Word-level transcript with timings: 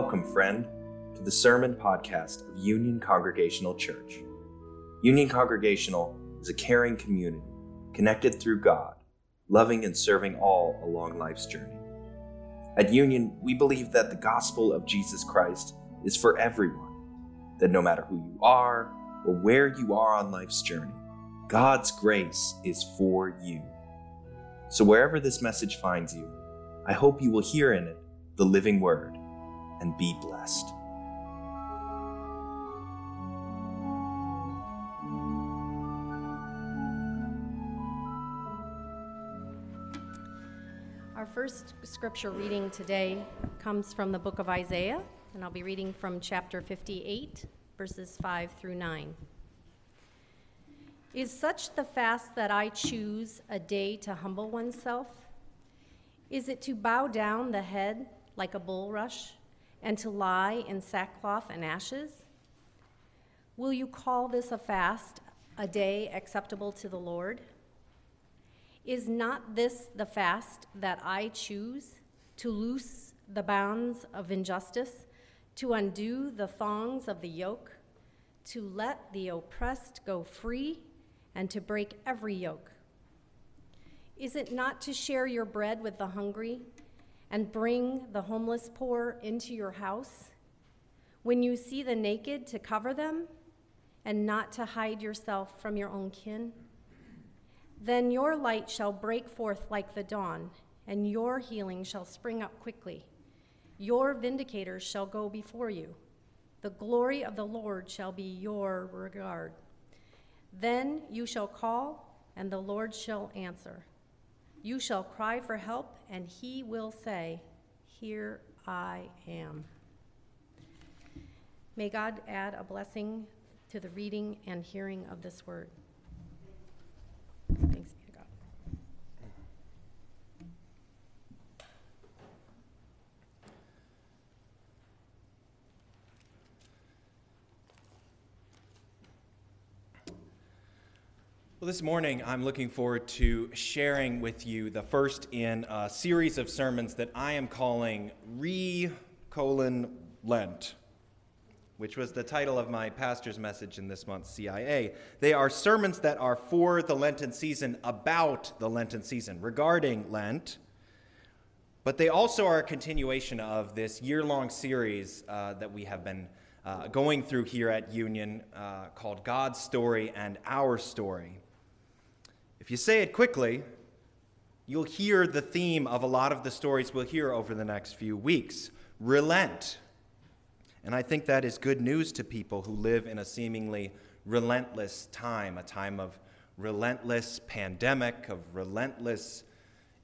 Welcome, 0.00 0.22
friend, 0.22 0.64
to 1.16 1.22
the 1.22 1.30
Sermon 1.30 1.74
Podcast 1.74 2.48
of 2.48 2.56
Union 2.56 3.00
Congregational 3.00 3.74
Church. 3.74 4.20
Union 5.02 5.28
Congregational 5.28 6.16
is 6.40 6.48
a 6.48 6.54
caring 6.54 6.96
community 6.96 7.42
connected 7.94 8.38
through 8.38 8.60
God, 8.60 8.94
loving 9.48 9.84
and 9.84 9.96
serving 9.96 10.36
all 10.36 10.80
along 10.84 11.18
life's 11.18 11.46
journey. 11.46 11.74
At 12.76 12.92
Union, 12.92 13.36
we 13.42 13.54
believe 13.54 13.90
that 13.90 14.08
the 14.08 14.16
gospel 14.16 14.72
of 14.72 14.86
Jesus 14.86 15.24
Christ 15.24 15.74
is 16.04 16.16
for 16.16 16.38
everyone, 16.38 17.56
that 17.58 17.72
no 17.72 17.82
matter 17.82 18.06
who 18.08 18.18
you 18.18 18.38
are 18.40 18.92
or 19.26 19.34
where 19.42 19.76
you 19.76 19.94
are 19.94 20.14
on 20.14 20.30
life's 20.30 20.62
journey, 20.62 20.94
God's 21.48 21.90
grace 21.90 22.54
is 22.64 22.84
for 22.96 23.36
you. 23.42 23.60
So, 24.70 24.84
wherever 24.84 25.18
this 25.18 25.42
message 25.42 25.80
finds 25.80 26.14
you, 26.14 26.30
I 26.86 26.92
hope 26.92 27.20
you 27.20 27.32
will 27.32 27.42
hear 27.42 27.72
in 27.72 27.88
it 27.88 27.96
the 28.36 28.46
living 28.46 28.78
word 28.78 29.17
and 29.80 29.96
be 29.96 30.14
blessed. 30.20 30.72
Our 41.16 41.26
first 41.26 41.74
scripture 41.82 42.30
reading 42.30 42.70
today 42.70 43.24
comes 43.58 43.92
from 43.92 44.12
the 44.12 44.18
book 44.20 44.38
of 44.38 44.48
Isaiah, 44.48 45.02
and 45.34 45.42
I'll 45.42 45.50
be 45.50 45.64
reading 45.64 45.92
from 45.92 46.20
chapter 46.20 46.62
58, 46.62 47.44
verses 47.76 48.16
5 48.22 48.52
through 48.52 48.76
9. 48.76 49.14
Is 51.14 51.36
such 51.36 51.74
the 51.74 51.82
fast 51.82 52.36
that 52.36 52.52
I 52.52 52.68
choose 52.68 53.42
a 53.50 53.58
day 53.58 53.96
to 53.96 54.14
humble 54.14 54.48
oneself? 54.50 55.08
Is 56.30 56.48
it 56.48 56.62
to 56.62 56.74
bow 56.76 57.08
down 57.08 57.50
the 57.50 57.62
head 57.62 58.06
like 58.36 58.54
a 58.54 58.60
bulrush 58.60 59.32
and 59.82 59.96
to 59.98 60.10
lie 60.10 60.64
in 60.68 60.80
sackcloth 60.80 61.46
and 61.50 61.64
ashes? 61.64 62.10
Will 63.56 63.72
you 63.72 63.86
call 63.86 64.28
this 64.28 64.52
a 64.52 64.58
fast, 64.58 65.20
a 65.56 65.66
day 65.66 66.08
acceptable 66.14 66.72
to 66.72 66.88
the 66.88 66.98
Lord? 66.98 67.40
Is 68.84 69.08
not 69.08 69.54
this 69.54 69.88
the 69.94 70.06
fast 70.06 70.66
that 70.74 71.00
I 71.04 71.28
choose 71.28 71.96
to 72.36 72.50
loose 72.50 73.14
the 73.32 73.42
bounds 73.42 74.06
of 74.14 74.30
injustice, 74.30 75.06
to 75.56 75.74
undo 75.74 76.30
the 76.30 76.46
thongs 76.46 77.08
of 77.08 77.20
the 77.20 77.28
yoke, 77.28 77.76
to 78.46 78.62
let 78.62 79.12
the 79.12 79.28
oppressed 79.28 80.00
go 80.06 80.22
free, 80.22 80.78
and 81.34 81.50
to 81.50 81.60
break 81.60 81.94
every 82.06 82.34
yoke? 82.34 82.70
Is 84.16 84.34
it 84.34 84.52
not 84.52 84.80
to 84.82 84.92
share 84.92 85.26
your 85.26 85.44
bread 85.44 85.82
with 85.82 85.98
the 85.98 86.06
hungry 86.06 86.60
and 87.30 87.52
bring 87.52 88.06
the 88.12 88.22
homeless 88.22 88.70
poor 88.74 89.18
into 89.22 89.54
your 89.54 89.72
house? 89.72 90.30
When 91.22 91.42
you 91.42 91.56
see 91.56 91.82
the 91.82 91.94
naked, 91.94 92.46
to 92.48 92.58
cover 92.58 92.94
them 92.94 93.24
and 94.04 94.24
not 94.24 94.52
to 94.52 94.64
hide 94.64 95.02
yourself 95.02 95.60
from 95.60 95.76
your 95.76 95.90
own 95.90 96.10
kin? 96.10 96.52
Then 97.80 98.10
your 98.10 98.36
light 98.36 98.68
shall 98.70 98.92
break 98.92 99.28
forth 99.28 99.70
like 99.70 99.94
the 99.94 100.02
dawn, 100.02 100.50
and 100.86 101.10
your 101.10 101.38
healing 101.38 101.84
shall 101.84 102.04
spring 102.04 102.42
up 102.42 102.58
quickly. 102.60 103.04
Your 103.78 104.14
vindicators 104.14 104.80
shall 104.82 105.06
go 105.06 105.28
before 105.28 105.70
you. 105.70 105.94
The 106.62 106.70
glory 106.70 107.24
of 107.24 107.36
the 107.36 107.46
Lord 107.46 107.88
shall 107.88 108.10
be 108.10 108.22
your 108.22 108.88
regard. 108.92 109.52
Then 110.60 111.02
you 111.10 111.26
shall 111.26 111.46
call, 111.46 112.20
and 112.36 112.50
the 112.50 112.58
Lord 112.58 112.94
shall 112.94 113.30
answer. 113.36 113.84
You 114.62 114.80
shall 114.80 115.04
cry 115.04 115.40
for 115.40 115.56
help, 115.56 115.96
and 116.10 116.26
he 116.26 116.62
will 116.62 116.90
say, 116.90 117.40
Here 117.86 118.40
I 118.66 119.08
am. 119.28 119.64
May 121.76 121.88
God 121.88 122.20
add 122.26 122.54
a 122.54 122.64
blessing 122.64 123.24
to 123.70 123.78
the 123.78 123.88
reading 123.90 124.38
and 124.46 124.64
hearing 124.64 125.06
of 125.12 125.22
this 125.22 125.46
word. 125.46 125.68
Thanks 127.48 127.92
be 127.92 128.06
to 128.06 128.12
God. 128.12 128.24
Well, 141.57 141.57
this 141.68 141.82
morning 141.82 142.22
I'm 142.24 142.42
looking 142.42 142.70
forward 142.70 143.06
to 143.08 143.50
sharing 143.52 144.22
with 144.22 144.46
you 144.46 144.70
the 144.70 144.80
first 144.80 145.28
in 145.32 145.66
a 145.68 145.90
series 145.90 146.38
of 146.38 146.48
sermons 146.48 146.94
that 146.94 147.10
I 147.14 147.32
am 147.32 147.46
calling 147.46 148.10
Re 148.38 148.90
colon 149.28 149.90
Lent, 150.24 150.76
which 151.76 151.98
was 151.98 152.12
the 152.12 152.22
title 152.22 152.58
of 152.58 152.70
my 152.70 152.88
pastor's 152.88 153.38
message 153.38 153.76
in 153.76 153.86
this 153.86 154.06
month's 154.06 154.30
CIA. 154.30 154.94
They 155.20 155.34
are 155.34 155.50
sermons 155.50 155.98
that 155.98 156.16
are 156.16 156.36
for 156.36 156.80
the 156.80 156.96
Lenten 156.96 157.34
season, 157.34 157.76
about 157.84 158.58
the 158.58 158.70
Lenten 158.70 159.02
season, 159.02 159.38
regarding 159.42 160.10
Lent, 160.10 160.56
but 161.84 161.98
they 161.98 162.08
also 162.08 162.46
are 162.46 162.60
a 162.60 162.62
continuation 162.62 163.40
of 163.40 163.74
this 163.74 164.00
year 164.00 164.24
long 164.24 164.48
series 164.48 165.22
uh, 165.28 165.52
that 165.52 165.70
we 165.70 165.84
have 165.84 166.02
been 166.02 166.28
uh, 166.64 166.86
going 166.86 167.22
through 167.22 167.44
here 167.44 167.68
at 167.68 167.92
Union 167.92 168.42
uh, 168.56 168.86
called 168.94 169.22
God's 169.22 169.60
Story 169.60 170.14
and 170.16 170.38
Our 170.46 170.78
Story. 170.78 171.42
If 172.68 172.72
you 172.72 172.76
say 172.76 173.00
it 173.00 173.14
quickly, 173.14 173.62
you'll 174.66 174.82
hear 174.82 175.26
the 175.26 175.40
theme 175.40 175.86
of 175.86 176.02
a 176.02 176.06
lot 176.06 176.32
of 176.32 176.42
the 176.42 176.50
stories 176.50 176.92
we'll 176.92 177.06
hear 177.06 177.32
over 177.32 177.54
the 177.54 177.64
next 177.64 177.94
few 177.94 178.14
weeks 178.14 178.70
relent. 179.00 179.78
And 180.84 180.94
I 180.94 181.00
think 181.00 181.24
that 181.24 181.46
is 181.46 181.56
good 181.56 181.80
news 181.80 182.12
to 182.12 182.24
people 182.24 182.60
who 182.60 182.72
live 182.72 183.06
in 183.06 183.20
a 183.20 183.24
seemingly 183.24 183.90
relentless 184.26 185.08
time, 185.12 185.56
a 185.56 185.62
time 185.62 185.98
of 185.98 186.18
relentless 186.58 187.40
pandemic, 187.46 188.28
of 188.28 188.54
relentless 188.54 189.44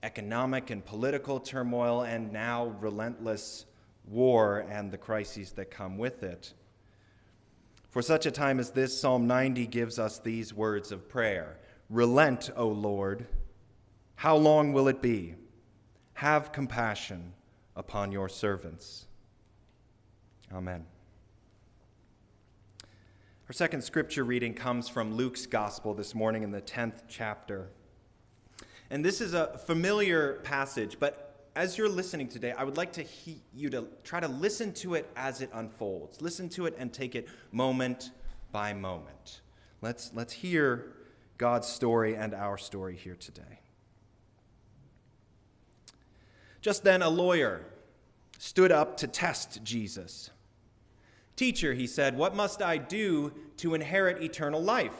economic 0.02 0.70
and 0.70 0.82
political 0.82 1.40
turmoil, 1.40 2.04
and 2.04 2.32
now 2.32 2.68
relentless 2.80 3.66
war 4.08 4.64
and 4.70 4.90
the 4.90 4.96
crises 4.96 5.52
that 5.52 5.70
come 5.70 5.98
with 5.98 6.22
it. 6.22 6.54
For 7.90 8.00
such 8.00 8.24
a 8.24 8.30
time 8.30 8.58
as 8.58 8.70
this, 8.70 8.98
Psalm 8.98 9.26
90 9.26 9.66
gives 9.66 9.98
us 9.98 10.18
these 10.18 10.54
words 10.54 10.92
of 10.92 11.10
prayer 11.10 11.58
Relent, 11.90 12.50
O 12.56 12.68
Lord. 12.68 13.26
How 14.16 14.36
long 14.36 14.72
will 14.72 14.88
it 14.88 15.02
be? 15.02 15.34
Have 16.14 16.52
compassion 16.52 17.32
upon 17.76 18.12
your 18.12 18.28
servants. 18.28 19.06
Amen. 20.52 20.86
Our 23.48 23.52
second 23.52 23.82
scripture 23.82 24.24
reading 24.24 24.54
comes 24.54 24.88
from 24.88 25.16
Luke's 25.16 25.44
gospel 25.44 25.92
this 25.92 26.14
morning 26.14 26.42
in 26.42 26.50
the 26.50 26.62
10th 26.62 27.02
chapter. 27.08 27.68
And 28.90 29.04
this 29.04 29.20
is 29.20 29.34
a 29.34 29.58
familiar 29.66 30.40
passage, 30.44 30.98
but 30.98 31.48
as 31.56 31.76
you're 31.76 31.88
listening 31.88 32.28
today, 32.28 32.52
I 32.52 32.64
would 32.64 32.76
like 32.76 32.92
to 32.94 33.02
he- 33.02 33.42
you 33.52 33.68
to 33.70 33.88
try 34.02 34.20
to 34.20 34.28
listen 34.28 34.72
to 34.74 34.94
it 34.94 35.10
as 35.16 35.40
it 35.40 35.50
unfolds. 35.52 36.22
Listen 36.22 36.48
to 36.50 36.66
it 36.66 36.74
and 36.78 36.92
take 36.92 37.14
it 37.14 37.28
moment 37.52 38.10
by 38.50 38.72
moment. 38.72 39.42
Let's, 39.82 40.10
let's 40.14 40.32
hear 40.32 40.92
God's 41.38 41.68
story 41.68 42.16
and 42.16 42.34
our 42.34 42.56
story 42.58 42.96
here 42.96 43.16
today. 43.16 43.60
Just 46.60 46.84
then, 46.84 47.02
a 47.02 47.10
lawyer 47.10 47.62
stood 48.38 48.72
up 48.72 48.96
to 48.98 49.06
test 49.06 49.62
Jesus. 49.62 50.30
Teacher, 51.36 51.74
he 51.74 51.86
said, 51.86 52.16
what 52.16 52.34
must 52.34 52.62
I 52.62 52.76
do 52.76 53.32
to 53.58 53.74
inherit 53.74 54.22
eternal 54.22 54.62
life? 54.62 54.94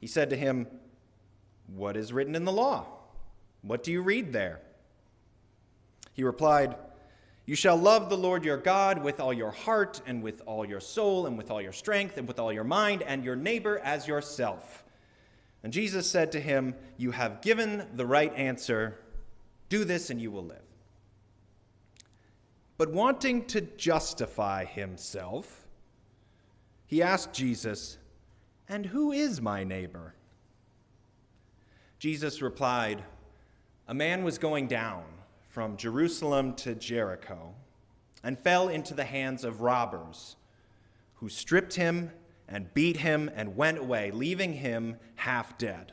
He 0.00 0.06
said 0.06 0.30
to 0.30 0.36
him, 0.36 0.66
What 1.68 1.96
is 1.96 2.12
written 2.12 2.34
in 2.34 2.44
the 2.44 2.52
law? 2.52 2.86
What 3.62 3.84
do 3.84 3.92
you 3.92 4.02
read 4.02 4.32
there? 4.32 4.60
He 6.12 6.24
replied, 6.24 6.76
You 7.46 7.54
shall 7.54 7.76
love 7.76 8.10
the 8.10 8.18
Lord 8.18 8.44
your 8.44 8.56
God 8.56 9.02
with 9.02 9.20
all 9.20 9.32
your 9.32 9.52
heart, 9.52 10.02
and 10.04 10.22
with 10.22 10.42
all 10.44 10.64
your 10.64 10.80
soul, 10.80 11.26
and 11.26 11.38
with 11.38 11.50
all 11.50 11.62
your 11.62 11.72
strength, 11.72 12.18
and 12.18 12.26
with 12.26 12.40
all 12.40 12.52
your 12.52 12.64
mind, 12.64 13.02
and 13.02 13.24
your 13.24 13.36
neighbor 13.36 13.78
as 13.78 14.08
yourself. 14.08 14.84
And 15.62 15.72
Jesus 15.72 16.10
said 16.10 16.32
to 16.32 16.40
him, 16.40 16.74
You 16.96 17.12
have 17.12 17.40
given 17.40 17.86
the 17.94 18.06
right 18.06 18.34
answer. 18.34 18.98
Do 19.68 19.84
this, 19.84 20.10
and 20.10 20.20
you 20.20 20.30
will 20.30 20.44
live. 20.44 20.58
But 22.76 22.92
wanting 22.92 23.44
to 23.46 23.60
justify 23.60 24.64
himself, 24.64 25.66
he 26.86 27.02
asked 27.02 27.32
Jesus, 27.32 27.98
And 28.68 28.86
who 28.86 29.12
is 29.12 29.40
my 29.40 29.62
neighbor? 29.62 30.14
Jesus 31.98 32.42
replied, 32.42 33.04
A 33.86 33.94
man 33.94 34.24
was 34.24 34.38
going 34.38 34.66
down 34.66 35.04
from 35.48 35.76
Jerusalem 35.76 36.54
to 36.54 36.74
Jericho 36.74 37.54
and 38.24 38.38
fell 38.38 38.68
into 38.68 38.94
the 38.94 39.04
hands 39.04 39.44
of 39.44 39.60
robbers 39.60 40.36
who 41.14 41.28
stripped 41.28 41.74
him 41.74 42.10
and 42.48 42.72
beat 42.74 42.98
him 42.98 43.30
and 43.34 43.56
went 43.56 43.78
away, 43.78 44.10
leaving 44.10 44.54
him 44.54 44.96
half 45.16 45.56
dead. 45.58 45.92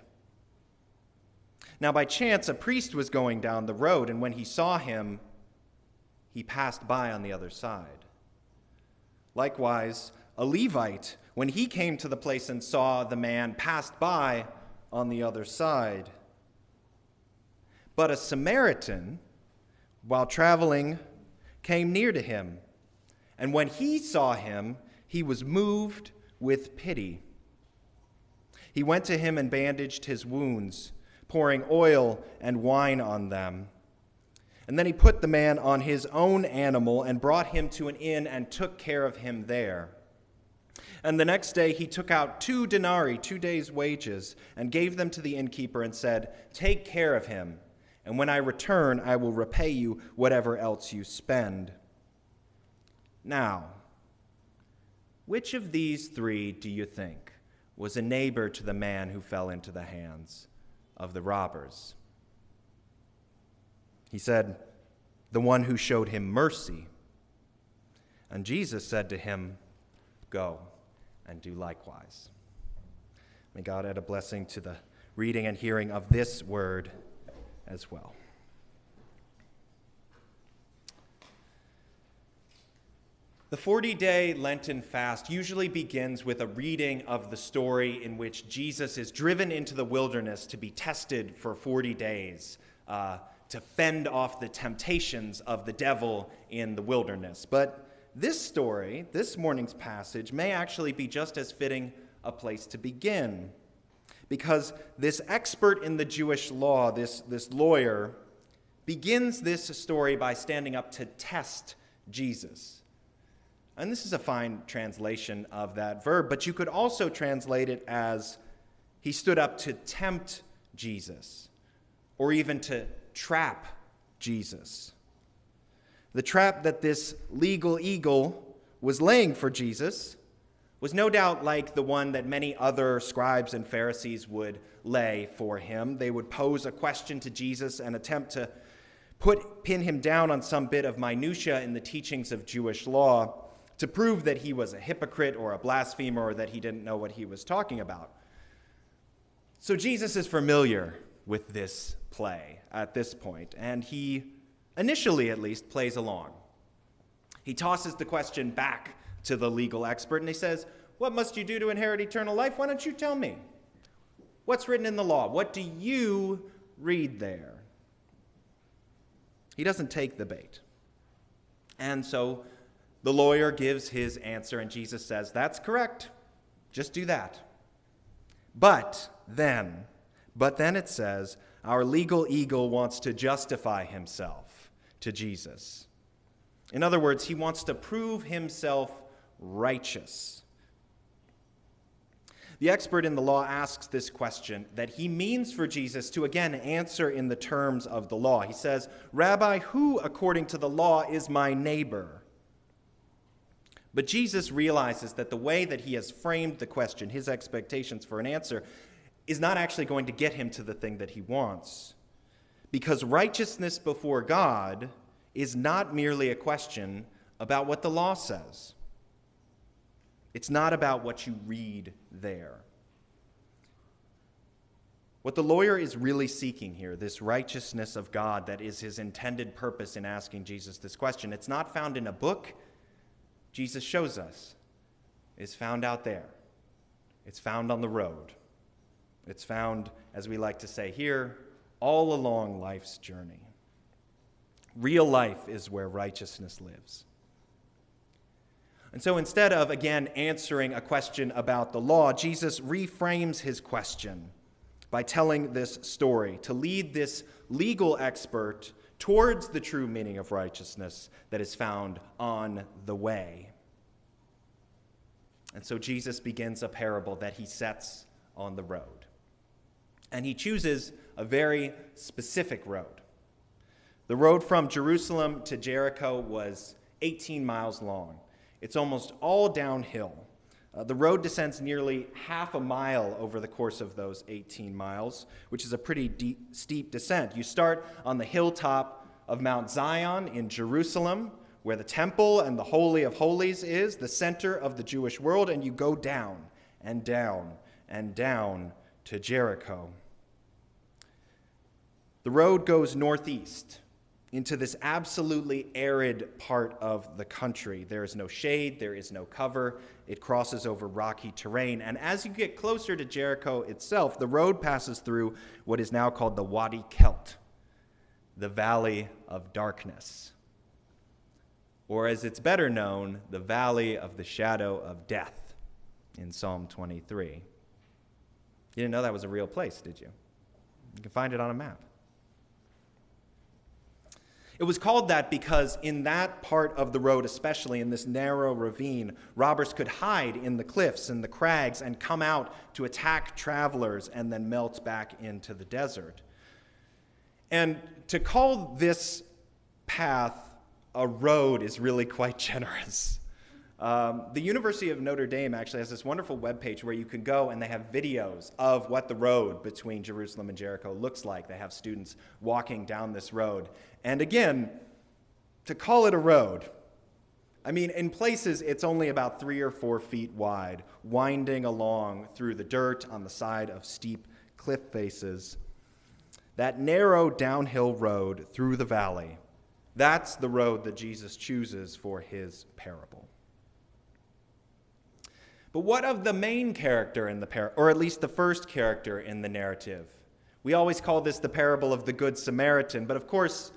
Now, 1.80 1.92
by 1.92 2.06
chance, 2.06 2.50
a 2.50 2.54
priest 2.54 2.94
was 2.94 3.10
going 3.10 3.40
down 3.40 3.66
the 3.66 3.74
road, 3.74 4.10
and 4.10 4.22
when 4.22 4.34
he 4.34 4.44
saw 4.44 4.78
him, 4.78 5.20
he 6.34 6.44
passed 6.44 6.88
by 6.88 7.12
on 7.12 7.22
the 7.22 7.32
other 7.32 7.50
side. 7.50 8.06
Likewise, 9.34 10.12
a 10.38 10.46
Levite, 10.46 11.18
when 11.36 11.50
he 11.50 11.68
came 11.68 11.98
to 11.98 12.08
the 12.08 12.18
place 12.18 12.50
and 12.50 12.64
saw 12.64 13.04
the 13.04 13.16
man, 13.16 13.54
passed 13.54 13.98
by 14.00 14.46
on 14.92 15.10
the 15.10 15.24
other 15.24 15.46
side. 15.46 16.10
But 17.96 18.12
a 18.12 18.18
Samaritan, 18.18 19.20
while 20.06 20.26
traveling, 20.26 21.00
came 21.64 21.94
near 21.94 22.12
to 22.12 22.22
him. 22.22 22.58
And 23.38 23.54
when 23.54 23.68
he 23.68 24.00
saw 24.00 24.34
him, 24.34 24.78
he 25.08 25.24
was 25.24 25.44
moved 25.44 26.12
with 26.40 26.76
pity. 26.76 27.22
He 28.72 28.84
went 28.84 29.06
to 29.06 29.18
him 29.18 29.38
and 29.38 29.50
bandaged 29.50 30.06
his 30.06 30.26
wounds, 30.26 30.92
pouring 31.28 31.64
oil 31.70 32.24
and 32.40 32.64
wine 32.64 33.02
on 33.02 33.30
them. 33.30 33.70
And 34.68 34.78
then 34.78 34.86
he 34.86 34.94
put 34.94 35.22
the 35.22 35.28
man 35.28 35.58
on 35.58 35.82
his 35.82 36.06
own 36.08 36.46
animal 36.46 37.02
and 37.04 37.20
brought 37.20 37.48
him 37.48 37.70
to 37.70 37.88
an 37.88 37.96
inn 37.96 38.28
and 38.28 38.52
took 38.52 38.78
care 38.78 39.06
of 39.06 39.18
him 39.18 39.46
there. 39.48 39.90
And 41.04 41.20
the 41.20 41.26
next 41.26 41.54
day 41.54 41.74
he 41.74 41.88
took 41.88 42.12
out 42.12 42.40
two 42.40 42.68
denarii, 42.68 43.18
two 43.18 43.40
days' 43.40 43.72
wages, 43.72 44.36
and 44.56 44.72
gave 44.72 44.96
them 44.96 45.10
to 45.12 45.22
the 45.22 45.36
innkeeper 45.36 45.82
and 45.82 45.96
said, 45.96 46.34
Take 46.54 46.86
care 46.86 47.16
of 47.16 47.26
him, 47.26 47.60
and 48.06 48.18
when 48.18 48.30
I 48.30 48.38
return, 48.38 49.00
I 49.00 49.16
will 49.16 49.32
repay 49.32 49.70
you 49.70 50.02
whatever 50.16 50.58
else 50.58 50.94
you 50.94 51.04
spend. 51.04 51.72
Now, 53.24 53.66
which 55.30 55.54
of 55.54 55.72
these 55.72 56.08
three 56.08 56.52
do 56.52 56.68
you 56.68 56.88
think 56.88 57.34
was 57.78 57.96
a 57.96 58.02
neighbor 58.02 58.50
to 58.50 58.64
the 58.64 58.74
man 58.74 59.10
who 59.10 59.22
fell 59.22 59.52
into 59.52 59.70
the 59.70 59.84
hands 59.84 60.48
of 60.98 61.14
the 61.14 61.22
robbers? 61.22 61.94
He 64.10 64.18
said, 64.18 64.56
The 65.32 65.40
one 65.40 65.66
who 65.66 65.78
showed 65.78 66.10
him 66.10 66.32
mercy. 66.32 66.88
And 68.32 68.44
Jesus 68.44 68.88
said 68.88 69.08
to 69.10 69.18
him, 69.20 69.60
Go 70.32 70.62
and 71.28 71.40
do 71.40 71.54
likewise. 71.54 72.30
May 73.54 73.62
God 73.62 73.86
add 73.86 74.00
a 74.00 74.02
blessing 74.02 74.48
to 74.48 74.60
the 74.60 74.78
reading 75.16 75.46
and 75.46 75.56
hearing 75.56 75.92
of 75.92 76.10
this 76.10 76.42
word 76.42 76.90
as 77.68 77.92
well. 77.92 78.16
The 83.50 83.58
40 83.58 83.96
day 83.96 84.36
Lenten 84.36 84.82
fast 84.82 85.30
usually 85.30 85.68
begins 85.68 86.24
with 86.24 86.42
a 86.42 86.48
reading 86.48 87.02
of 87.08 87.32
the 87.32 87.38
story 87.38 88.04
in 88.04 88.16
which 88.16 88.48
Jesus 88.48 88.98
is 89.00 89.10
driven 89.10 89.52
into 89.52 89.74
the 89.74 89.84
wilderness 89.84 90.46
to 90.48 90.58
be 90.58 90.70
tested 90.70 91.36
for 91.36 91.56
40 91.56 91.96
days. 91.96 92.60
Uh, 92.88 93.18
to 93.50 93.60
fend 93.60 94.08
off 94.08 94.40
the 94.40 94.48
temptations 94.48 95.42
of 95.42 95.66
the 95.66 95.74
devil 95.74 96.32
in 96.52 96.76
the 96.76 96.82
wilderness. 96.82 97.46
But 97.46 97.90
this 98.16 98.40
story, 98.40 99.06
this 99.12 99.38
morning's 99.38 99.74
passage, 99.74 100.32
may 100.32 100.52
actually 100.52 100.92
be 100.92 101.08
just 101.08 101.38
as 101.38 101.52
fitting 101.52 101.92
a 102.24 102.32
place 102.32 102.68
to 102.68 102.78
begin. 102.78 103.50
Because 104.30 104.74
this 104.98 105.22
expert 105.28 105.84
in 105.84 105.98
the 105.98 106.06
Jewish 106.06 106.52
law, 106.52 106.92
this, 106.92 107.22
this 107.22 107.52
lawyer, 107.52 108.16
begins 108.86 109.42
this 109.42 109.66
story 109.76 110.16
by 110.16 110.36
standing 110.36 110.76
up 110.76 110.92
to 110.92 111.06
test 111.06 111.74
Jesus. 112.12 112.79
And 113.80 113.90
this 113.90 114.06
is 114.06 114.12
a 114.12 114.20
fine 114.20 114.62
translation 114.68 115.48
of 115.54 115.76
that 115.76 116.04
verb, 116.04 116.28
but 116.28 116.46
you 116.46 116.52
could 116.52 116.68
also 116.68 117.08
translate 117.08 117.70
it 117.70 117.82
as 117.88 118.38
he 119.00 119.14
stood 119.14 119.40
up 119.40 119.58
to 119.60 119.72
tempt 119.72 120.42
Jesus, 120.76 121.48
or 122.18 122.34
even 122.34 122.60
to 122.60 122.86
trap 123.14 123.68
Jesus. 124.20 124.92
The 126.14 126.22
trap 126.22 126.64
that 126.64 126.82
this 126.82 127.16
legal 127.32 127.80
eagle 127.80 128.58
was 128.82 129.02
laying 129.02 129.34
for 129.34 129.50
Jesus 129.50 130.18
was 130.82 130.94
no 130.94 131.10
doubt 131.10 131.46
like 131.46 131.74
the 131.74 131.82
one 131.82 132.12
that 132.12 132.26
many 132.26 132.58
other 132.58 133.00
scribes 133.00 133.54
and 133.54 133.66
Pharisees 133.66 134.28
would 134.28 134.60
lay 134.84 135.30
for 135.38 135.58
him. 135.58 135.98
They 135.98 136.12
would 136.12 136.30
pose 136.30 136.66
a 136.66 136.72
question 136.72 137.22
to 137.22 137.30
Jesus 137.30 137.80
and 137.80 137.96
attempt 137.96 138.32
to 138.32 138.50
put 139.20 139.64
pin 139.64 139.82
him 139.82 140.02
down 140.02 140.32
on 140.32 140.42
some 140.42 140.68
bit 140.68 140.84
of 140.84 140.98
minutia 140.98 141.62
in 141.62 141.72
the 141.72 141.80
teachings 141.80 142.34
of 142.34 142.46
Jewish 142.46 142.86
law 142.86 143.46
to 143.80 143.88
prove 143.88 144.26
that 144.26 144.38
he 144.38 144.54
was 144.54 144.74
a 144.74 144.80
hypocrite 144.80 145.36
or 145.36 145.54
a 145.54 145.58
blasphemer 145.58 146.24
or 146.24 146.34
that 146.36 146.50
he 146.50 146.60
didn't 146.60 146.84
know 146.84 146.98
what 146.98 147.14
he 147.14 147.26
was 147.26 147.44
talking 147.44 147.80
about. 147.80 148.12
So 149.60 149.76
Jesus 149.76 150.16
is 150.16 150.28
familiar 150.28 150.96
with 151.26 151.50
this 151.50 151.96
play 152.12 152.60
at 152.72 152.94
this 152.94 153.14
point, 153.14 153.56
and 153.58 153.84
he, 153.84 154.24
initially 154.78 155.30
at 155.32 155.40
least, 155.40 155.70
plays 155.70 155.96
along. 155.96 156.32
He 157.44 157.54
tosses 157.54 157.96
the 157.96 158.06
question 158.06 158.52
back 158.52 158.96
to 159.24 159.38
the 159.38 159.50
legal 159.50 159.86
expert 159.86 160.22
and 160.22 160.28
he 160.28 160.34
says, 160.34 160.66
What 160.98 161.14
must 161.14 161.36
you 161.36 161.44
do 161.44 161.60
to 161.60 161.70
inherit 161.70 162.02
eternal 162.02 162.36
life? 162.36 162.58
Why 162.58 162.68
don't 162.68 162.86
you 162.86 162.92
tell 162.92 163.16
me? 163.16 163.38
What's 164.46 164.68
written 164.68 164.86
in 164.86 164.96
the 164.96 165.04
law? 165.04 165.28
What 165.28 165.54
do 165.54 165.62
you 165.62 166.52
read 166.78 167.20
there? 167.20 167.56
He 169.56 169.64
doesn't 169.64 169.92
take 169.92 170.18
the 170.18 170.26
bait. 170.26 170.60
And 171.80 172.06
so 172.06 172.46
the 173.04 173.14
lawyer 173.14 173.52
gives 173.52 173.90
his 173.90 174.18
answer, 174.18 174.60
and 174.60 174.70
Jesus 174.70 175.06
says, 175.06 175.32
That's 175.32 175.60
correct. 175.60 176.10
Just 176.72 176.94
do 176.94 177.06
that. 177.06 177.40
But 178.56 179.10
then, 179.28 179.86
but 180.36 180.58
then 180.58 180.76
it 180.76 180.90
says, 180.90 181.38
our 181.64 181.84
legal 181.84 182.26
eagle 182.30 182.70
wants 182.70 183.00
to 183.02 183.14
justify 183.14 183.84
himself 183.84 184.72
to 185.02 185.12
Jesus. 185.12 185.88
In 186.72 186.84
other 186.84 187.00
words, 187.00 187.26
he 187.26 187.36
wants 187.36 187.64
to 187.66 187.74
prove 187.74 188.24
himself 188.24 189.04
righteous. 189.40 190.44
The 192.60 192.70
expert 192.70 193.06
in 193.06 193.16
the 193.16 193.22
law 193.22 193.46
asks 193.46 193.88
this 193.88 194.10
question 194.10 194.66
that 194.76 194.90
he 194.90 195.08
means 195.08 195.54
for 195.54 195.66
Jesus 195.66 196.10
to 196.12 196.26
again 196.26 196.56
answer 196.56 197.10
in 197.10 197.30
the 197.30 197.36
terms 197.36 197.88
of 197.88 198.10
the 198.10 198.18
law. 198.18 198.42
He 198.42 198.54
says, 198.54 198.90
Rabbi, 199.14 199.60
who 199.60 200.00
according 200.00 200.48
to 200.48 200.58
the 200.58 200.70
law 200.70 201.04
is 201.10 201.30
my 201.30 201.54
neighbor? 201.54 202.19
But 203.94 204.08
Jesus 204.08 204.52
realizes 204.52 205.14
that 205.14 205.30
the 205.30 205.38
way 205.38 205.66
that 205.66 205.82
he 205.82 205.96
has 205.96 206.12
framed 206.12 206.60
the 206.60 206.68
question, 206.68 207.10
his 207.10 207.28
expectations 207.28 208.06
for 208.06 208.20
an 208.20 208.28
answer, 208.28 208.64
is 209.26 209.40
not 209.40 209.58
actually 209.58 209.86
going 209.86 210.06
to 210.06 210.12
get 210.12 210.34
him 210.34 210.50
to 210.52 210.64
the 210.64 210.74
thing 210.74 210.98
that 211.00 211.12
he 211.12 211.22
wants. 211.22 211.94
Because 212.72 213.04
righteousness 213.04 213.80
before 213.80 214.22
God 214.22 214.90
is 215.34 215.56
not 215.56 215.96
merely 215.96 216.30
a 216.30 216.36
question 216.36 217.06
about 217.40 217.66
what 217.66 217.82
the 217.82 217.90
law 217.90 218.14
says, 218.14 218.74
it's 220.34 220.50
not 220.50 220.74
about 220.74 221.04
what 221.04 221.26
you 221.26 221.36
read 221.48 221.94
there. 222.12 222.62
What 225.22 225.36
the 225.36 225.44
lawyer 225.44 225.78
is 225.78 225.98
really 225.98 226.28
seeking 226.28 226.74
here, 226.74 226.96
this 226.96 227.22
righteousness 227.22 227.96
of 227.96 228.12
God 228.12 228.46
that 228.48 228.62
is 228.62 228.80
his 228.80 229.00
intended 229.00 229.56
purpose 229.56 229.98
in 229.98 230.06
asking 230.06 230.46
Jesus 230.46 230.78
this 230.78 230.96
question, 230.96 231.34
it's 231.34 231.48
not 231.48 231.74
found 231.74 231.98
in 231.98 232.08
a 232.08 232.12
book. 232.12 232.54
Jesus 233.52 233.84
shows 233.84 234.18
us. 234.18 234.56
is 235.38 235.56
found 235.56 235.86
out 235.86 236.04
there. 236.04 236.26
It's 237.26 237.40
found 237.40 237.72
on 237.72 237.82
the 237.82 237.90
road. 237.90 238.34
It's 239.26 239.44
found, 239.44 239.90
as 240.14 240.28
we 240.28 240.38
like 240.38 240.60
to 240.60 240.68
say 240.68 240.92
here, 240.92 241.38
all 241.80 242.14
along 242.14 242.60
life's 242.60 242.98
journey. 242.98 243.40
Real 244.76 245.06
life 245.06 245.48
is 245.48 245.70
where 245.70 245.88
righteousness 245.88 246.60
lives. 246.62 247.06
And 248.92 249.02
so 249.02 249.18
instead 249.18 249.54
of, 249.54 249.70
again, 249.70 250.08
answering 250.16 250.74
a 250.74 250.82
question 250.82 251.32
about 251.36 251.72
the 251.72 251.82
law, 251.82 252.12
Jesus 252.12 252.60
reframes 252.60 253.40
his 253.40 253.62
question 253.62 254.32
by 254.90 255.04
telling 255.04 255.54
this 255.54 255.78
story 255.84 256.40
to 256.42 256.54
lead 256.54 256.94
this 256.94 257.24
legal 257.50 257.98
expert 258.00 258.74
towards 259.00 259.48
the 259.48 259.60
true 259.60 259.88
meaning 259.88 260.18
of 260.18 260.32
righteousness 260.32 261.10
that 261.30 261.42
is 261.42 261.56
found 261.56 262.00
on 262.20 262.64
the 262.86 262.96
way. 262.96 263.50
And 265.56 265.66
so 265.66 265.78
Jesus 265.78 266.20
begins 266.20 266.62
a 266.62 266.70
parable 266.70 267.16
that 267.16 267.34
he 267.34 267.46
sets 267.46 268.06
on 268.38 268.56
the 268.56 268.64
road. 268.64 269.06
And 270.12 270.26
he 270.26 270.34
chooses 270.34 270.92
a 271.18 271.24
very 271.24 271.74
specific 271.96 272.62
road. 272.66 273.02
The 274.08 274.16
road 274.16 274.44
from 274.44 274.68
Jerusalem 274.68 275.42
to 275.46 275.58
Jericho 275.58 276.20
was 276.20 276.76
18 277.02 277.46
miles 277.46 277.82
long. 277.82 278.20
It's 278.62 278.76
almost 278.76 279.14
all 279.22 279.50
downhill. 279.50 280.26
Uh, 280.76 280.84
the 280.84 280.96
road 280.96 281.24
descends 281.24 281.62
nearly 281.62 282.08
half 282.28 282.54
a 282.54 282.60
mile 282.60 283.16
over 283.20 283.40
the 283.40 283.48
course 283.48 283.82
of 283.82 283.96
those 283.96 284.24
18 284.28 284.76
miles, 284.76 285.26
which 285.50 285.66
is 285.66 285.74
a 285.74 285.78
pretty 285.78 286.08
deep, 286.08 286.40
steep 286.52 286.92
descent. 286.92 287.36
You 287.36 287.44
start 287.44 287.86
on 288.06 288.18
the 288.18 288.26
hilltop 288.26 289.08
of 289.28 289.42
Mount 289.42 289.70
Zion 289.70 290.28
in 290.28 290.48
Jerusalem, 290.48 291.32
where 291.64 291.76
the 291.76 291.84
temple 291.84 292.42
and 292.42 292.58
the 292.58 292.64
Holy 292.64 293.04
of 293.04 293.16
Holies 293.16 293.64
is, 293.64 293.96
the 293.96 294.08
center 294.08 294.56
of 294.56 294.78
the 294.78 294.84
Jewish 294.84 295.20
world, 295.20 295.50
and 295.50 295.64
you 295.64 295.72
go 295.72 295.96
down 295.96 296.38
and 296.82 297.04
down 297.04 297.54
and 297.88 298.14
down 298.14 298.72
to 299.06 299.20
Jericho. 299.20 299.90
The 302.24 302.32
road 302.32 302.66
goes 302.66 302.96
northeast 302.96 303.80
into 304.32 304.56
this 304.56 304.76
absolutely 304.82 305.68
arid 305.74 306.38
part 306.38 306.78
of 306.80 307.18
the 307.18 307.26
country. 307.26 307.84
There 307.84 308.04
is 308.04 308.16
no 308.16 308.28
shade, 308.28 308.80
there 308.80 308.94
is 308.94 309.12
no 309.12 309.26
cover. 309.26 309.80
It 310.10 310.20
crosses 310.20 310.66
over 310.66 310.88
rocky 310.88 311.32
terrain. 311.32 311.84
And 311.84 311.96
as 312.00 312.26
you 312.26 312.32
get 312.32 312.56
closer 312.56 312.96
to 312.96 313.06
Jericho 313.06 313.62
itself, 313.62 314.18
the 314.18 314.26
road 314.26 314.60
passes 314.60 315.00
through 315.00 315.36
what 315.66 315.80
is 315.80 315.92
now 315.92 316.10
called 316.10 316.36
the 316.36 316.44
Wadi 316.44 316.84
Kelt, 316.90 317.38
the 318.36 318.50
Valley 318.50 319.08
of 319.28 319.54
Darkness. 319.54 320.34
Or 321.88 322.08
as 322.08 322.24
it's 322.24 322.40
better 322.40 322.72
known, 322.72 323.22
the 323.30 323.38
Valley 323.38 324.00
of 324.00 324.18
the 324.18 324.24
Shadow 324.24 324.80
of 324.80 325.06
Death 325.06 325.54
in 326.18 326.32
Psalm 326.32 326.66
23. 326.66 327.28
You 327.28 327.42
didn't 328.76 328.90
know 328.90 329.04
that 329.04 329.14
was 329.14 329.24
a 329.24 329.30
real 329.30 329.48
place, 329.48 329.80
did 329.80 330.02
you? 330.02 330.08
You 330.96 331.04
can 331.04 331.12
find 331.12 331.34
it 331.34 331.40
on 331.40 331.52
a 331.52 331.54
map. 331.54 331.80
It 334.60 334.66
was 334.66 334.78
called 334.78 335.08
that 335.08 335.32
because 335.32 335.78
in 335.82 336.04
that 336.04 336.42
part 336.42 336.76
of 336.78 336.92
the 336.92 337.00
road, 337.00 337.24
especially 337.24 337.80
in 337.80 337.90
this 337.90 338.06
narrow 338.06 338.54
ravine, 338.54 339.14
robbers 339.38 339.72
could 339.72 339.88
hide 339.88 340.36
in 340.36 340.58
the 340.58 340.66
cliffs 340.66 341.10
and 341.10 341.24
the 341.24 341.30
crags 341.30 341.82
and 341.82 341.98
come 341.98 342.22
out 342.22 342.54
to 342.74 342.84
attack 342.84 343.38
travelers 343.38 344.10
and 344.10 344.32
then 344.32 344.50
melt 344.50 344.84
back 344.84 345.14
into 345.22 345.54
the 345.54 345.64
desert. 345.64 346.22
And 347.52 347.78
to 348.08 348.20
call 348.20 348.76
this 348.78 349.24
path 349.88 350.38
a 350.94 351.08
road 351.08 351.64
is 351.64 351.80
really 351.80 352.06
quite 352.06 352.38
generous. 352.50 353.20
Um, 353.80 354.24
the 354.34 354.42
University 354.42 354.90
of 354.90 355.00
Notre 355.00 355.26
Dame 355.26 355.54
actually 355.54 355.80
has 355.80 355.90
this 355.90 356.04
wonderful 356.04 356.38
webpage 356.38 356.84
where 356.84 356.94
you 356.94 357.06
can 357.06 357.24
go 357.24 357.52
and 357.52 357.62
they 357.62 357.68
have 357.68 357.94
videos 357.94 358.52
of 358.60 358.90
what 358.90 359.08
the 359.08 359.16
road 359.16 359.64
between 359.64 360.04
Jerusalem 360.04 360.50
and 360.50 360.58
Jericho 360.58 360.94
looks 360.94 361.24
like. 361.24 361.48
They 361.48 361.58
have 361.58 361.72
students 361.72 362.18
walking 362.42 362.84
down 362.86 363.14
this 363.14 363.32
road. 363.32 363.70
And 364.04 364.22
again, 364.22 364.70
to 365.66 365.76
call 365.76 366.06
it 366.06 366.14
a 366.14 366.18
road, 366.18 366.70
I 367.66 367.72
mean, 367.72 367.90
in 367.92 368.10
places 368.10 368.62
it's 368.62 368.84
only 368.84 369.10
about 369.10 369.40
three 369.40 369.62
or 369.62 369.72
four 369.72 370.00
feet 370.00 370.32
wide, 370.32 370.84
winding 371.04 371.66
along 371.66 372.28
through 372.34 372.56
the 372.56 372.64
dirt 372.64 373.06
on 373.10 373.24
the 373.24 373.30
side 373.30 373.70
of 373.70 373.86
steep 373.86 374.28
cliff 374.58 374.80
faces. 374.92 375.58
That 376.56 376.80
narrow 376.80 377.30
downhill 377.30 377.94
road 377.94 378.48
through 378.52 378.78
the 378.78 378.86
valley, 378.86 379.38
that's 379.96 380.36
the 380.36 380.50
road 380.50 380.84
that 380.86 380.96
Jesus 380.96 381.36
chooses 381.36 381.96
for 381.96 382.22
his 382.22 382.66
parable. 382.76 383.28
But 385.72 385.82
what 385.82 386.04
of 386.04 386.24
the 386.24 386.34
main 386.34 386.74
character 386.74 387.28
in 387.28 387.40
the 387.40 387.48
parable, 387.48 387.76
or 387.78 387.90
at 387.90 387.98
least 387.98 388.22
the 388.22 388.28
first 388.28 388.68
character 388.68 389.20
in 389.20 389.42
the 389.42 389.50
narrative? 389.50 390.08
We 390.64 390.74
always 390.74 391.00
call 391.00 391.22
this 391.22 391.40
the 391.40 391.50
parable 391.50 391.94
of 391.94 392.06
the 392.06 392.14
Good 392.14 392.38
Samaritan, 392.38 393.06
but 393.06 393.16
of 393.16 393.28
course, 393.28 393.72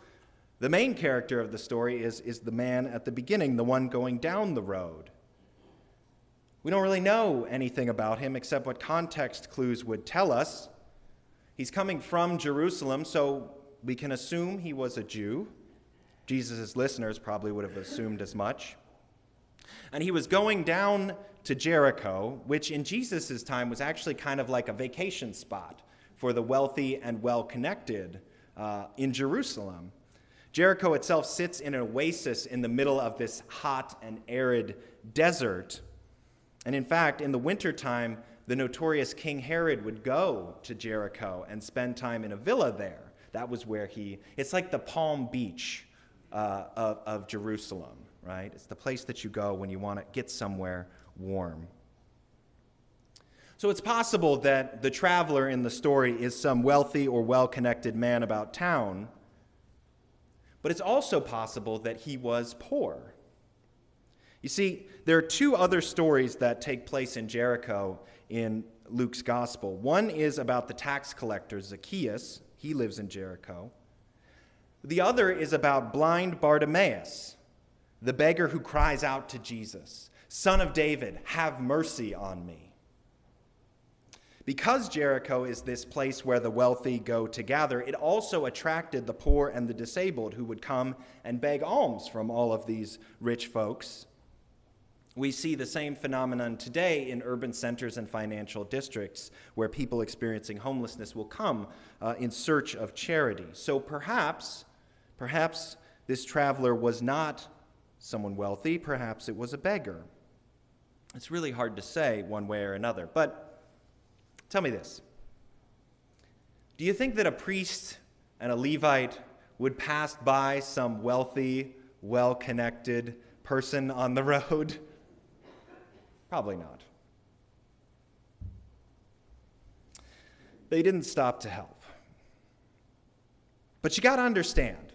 the 0.62 0.69
main 0.69 0.95
character 0.95 1.40
of 1.40 1.50
the 1.50 1.59
story 1.59 2.00
is, 2.04 2.21
is 2.21 2.38
the 2.38 2.52
man 2.52 2.87
at 2.87 3.04
the 3.04 3.11
beginning, 3.11 3.57
the 3.57 3.64
one 3.64 3.88
going 3.88 4.19
down 4.19 4.54
the 4.54 4.62
road. 4.62 5.11
We 6.62 6.71
don't 6.71 6.85
really 6.85 7.00
know 7.00 7.49
anything 7.50 7.88
about 7.88 8.21
him 8.21 8.37
except 8.37 8.64
what 8.64 8.78
context 8.78 9.50
clues 9.50 9.85
would 9.85 10.07
tell 10.07 10.31
us. 10.31 10.69
He's 11.57 11.73
coming 11.73 11.99
from 11.99 12.38
Jerusalem, 12.38 13.04
so 13.04 13.50
we 13.83 13.97
can 13.97 14.12
assume 14.12 14.57
he 14.57 14.73
was 14.73 14.99
a 14.99 15.02
Jew. 15.02 15.49
Jesus' 16.26 16.76
listeners 16.76 17.19
probably 17.19 17.50
would 17.50 17.64
have 17.64 17.76
assumed 17.76 18.23
as 18.23 18.37
much. 18.37 18.76
And 19.92 20.00
he 20.00 20.12
was 20.12 20.28
going 20.28 20.62
down 20.62 21.14
to 21.42 21.57
Jericho, 21.57 22.40
which 22.47 22.71
in 22.71 22.85
Jesus' 22.85 23.42
time 23.42 23.69
was 23.69 23.81
actually 23.81 24.14
kind 24.14 24.38
of 24.38 24.49
like 24.49 24.69
a 24.69 24.73
vacation 24.73 25.35
spot 25.35 25.83
for 26.14 26.33
the 26.33 26.40
wealthy 26.40 27.02
and 27.02 27.21
well 27.21 27.42
connected 27.42 28.21
uh, 28.57 28.85
in 28.97 29.12
Jerusalem. 29.12 29.90
Jericho 30.53 30.93
itself 30.93 31.25
sits 31.25 31.61
in 31.61 31.75
an 31.75 31.81
oasis 31.81 32.45
in 32.45 32.61
the 32.61 32.69
middle 32.69 33.01
of 33.01 33.17
this 33.17 33.43
hot 33.49 33.99
and 34.03 34.21
arid 34.29 34.77
desert. 35.15 35.81
And 36.67 36.77
in 36.77 36.85
fact, 36.85 37.21
in 37.23 37.33
the 37.33 37.39
wintertime, 37.39 38.19
the 38.47 38.57
notorious 38.57 39.15
King 39.15 39.39
Herod 39.39 39.85
would 39.85 40.05
go 40.05 40.55
to 40.65 40.75
Jericho 40.75 41.47
and 41.49 41.63
spend 41.63 41.97
time 41.97 42.23
in 42.23 42.33
a 42.33 42.37
villa 42.37 42.71
there. 42.71 43.13
That 43.33 43.49
was 43.49 43.67
where 43.67 43.87
he, 43.87 44.19
it's 44.37 44.53
like 44.53 44.71
the 44.71 44.79
Palm 44.79 45.29
Beach 45.33 45.87
uh, 46.33 46.65
of, 46.77 47.01
of 47.07 47.29
Jerusalem, 47.29 47.97
right? 48.23 48.53
It's 48.55 48.67
the 48.67 48.77
place 48.77 49.05
that 49.05 49.25
you 49.25 49.31
go 49.31 49.55
when 49.55 49.71
you 49.71 49.79
want 49.79 50.01
to 50.01 50.05
get 50.13 50.31
somewhere 50.31 50.89
warm. 51.17 51.67
So 53.57 53.71
it's 53.71 53.81
possible 53.81 54.37
that 54.39 54.83
the 54.83 54.91
traveler 54.91 55.49
in 55.49 55.63
the 55.63 55.71
story 55.71 56.13
is 56.21 56.39
some 56.39 56.63
wealthy 56.63 57.09
or 57.09 57.23
well 57.23 57.49
connected 57.49 57.95
man 57.95 58.23
about 58.23 58.53
town, 58.53 59.09
but 60.62 60.71
it's 60.71 60.81
also 60.81 61.21
possible 61.21 61.78
that 61.81 62.00
he 62.00 62.16
was 62.16 62.54
poor. 62.59 63.14
You 64.40 64.49
see, 64.49 64.87
there 65.04 65.19
are 65.19 65.23
two 65.23 65.54
other 65.54 65.81
stories 65.81 66.37
that 66.37 66.61
take 66.61 66.87
place 66.87 67.16
in 67.16 67.28
Jericho 67.28 68.00
in 68.28 68.64
Luke's 68.88 69.23
gospel. 69.23 69.76
One 69.76 70.11
is 70.11 70.38
about 70.38 70.69
the 70.69 70.75
tax 70.75 71.12
collector 71.14 71.61
Zacchaeus, 71.61 72.42
he 72.57 72.75
lives 72.75 72.99
in 72.99 73.09
Jericho. 73.09 73.71
The 74.85 75.00
other 75.00 75.31
is 75.31 75.52
about 75.52 75.92
blind 75.92 76.40
Bartimaeus, 76.40 77.37
the 78.00 78.12
beggar 78.12 78.49
who 78.49 78.61
cries 78.61 79.04
out 79.04 79.28
to 79.31 79.38
Jesus. 79.38 80.11
Son 80.28 80.61
of 80.61 80.73
David, 80.73 81.21
have 81.25 81.61
mercy 81.61 82.14
on 82.14 82.45
me. 82.45 82.72
Because 84.45 84.89
Jericho 84.89 85.45
is 85.45 85.63
this 85.63 85.85
place 85.85 86.25
where 86.25 86.41
the 86.41 86.51
wealthy 86.51 86.99
go 86.99 87.29
to 87.29 87.43
gather, 87.43 87.81
it 87.81 87.95
also 87.95 88.47
attracted 88.47 89.07
the 89.07 89.15
poor 89.15 89.49
and 89.49 89.69
the 89.69 89.75
disabled 89.75 90.35
who 90.35 90.45
would 90.45 90.61
come 90.61 90.97
and 91.25 91.41
beg 91.41 91.63
alms 91.63 92.09
from 92.09 92.31
all 92.31 92.53
of 92.53 92.67
these 92.67 92.99
rich 93.21 93.47
folks. 93.47 94.07
We 95.15 95.31
see 95.31 95.55
the 95.55 95.67
same 95.67 95.95
phenomenon 95.95 96.57
today 96.57 97.11
in 97.11 97.23
urban 97.23 97.53
centers 97.53 97.99
and 97.99 98.09
financial 98.09 98.65
districts 98.65 99.31
where 99.55 99.69
people 99.69 100.01
experiencing 100.01 100.57
homelessness 100.57 101.15
will 101.15 101.27
come 101.27 101.69
uh, 102.01 102.15
in 102.19 102.31
search 102.31 102.75
of 102.75 102.95
charity. 102.95 103.47
So 103.53 103.79
perhaps, 103.79 104.65
perhaps 105.19 105.77
this 106.07 106.25
traveler 106.25 106.75
was 106.75 107.03
not 107.03 107.47
someone 107.99 108.35
wealthy, 108.35 108.79
perhaps 108.79 109.29
it 109.29 109.37
was 109.37 109.53
a 109.53 109.59
beggar. 109.59 110.03
It's 111.15 111.31
really 111.31 111.53
hard 111.53 111.77
to 111.77 111.83
say 111.83 112.23
one 112.23 112.49
way 112.49 112.65
or 112.65 112.73
another. 112.73 113.09
But 113.13 113.52
tell 114.53 114.63
me 114.63 114.71
this 114.71 115.01
Do 116.77 116.85
you 116.85 116.93
think 116.93 117.17
that 117.17 117.27
a 117.27 117.33
priest 117.33 117.99
and 118.41 118.53
a 118.53 118.57
Levite 118.57 119.19
would 119.59 119.79
pass 119.79 120.15
by 120.17 120.61
some 120.61 121.03
wealthy, 121.03 121.75
well 122.01 122.35
connected 122.35 123.17
person 123.43 123.91
on 123.91 124.15
the 124.15 124.23
road? 124.51 124.79
Probably 126.29 126.57
not. 126.57 126.81
They 130.71 130.83
didn't 130.83 131.03
stop 131.03 131.41
to 131.41 131.51
help. 131.51 131.83
But 133.83 133.97
you 133.97 134.03
got 134.03 134.17
to 134.17 134.23
understand, 134.23 134.95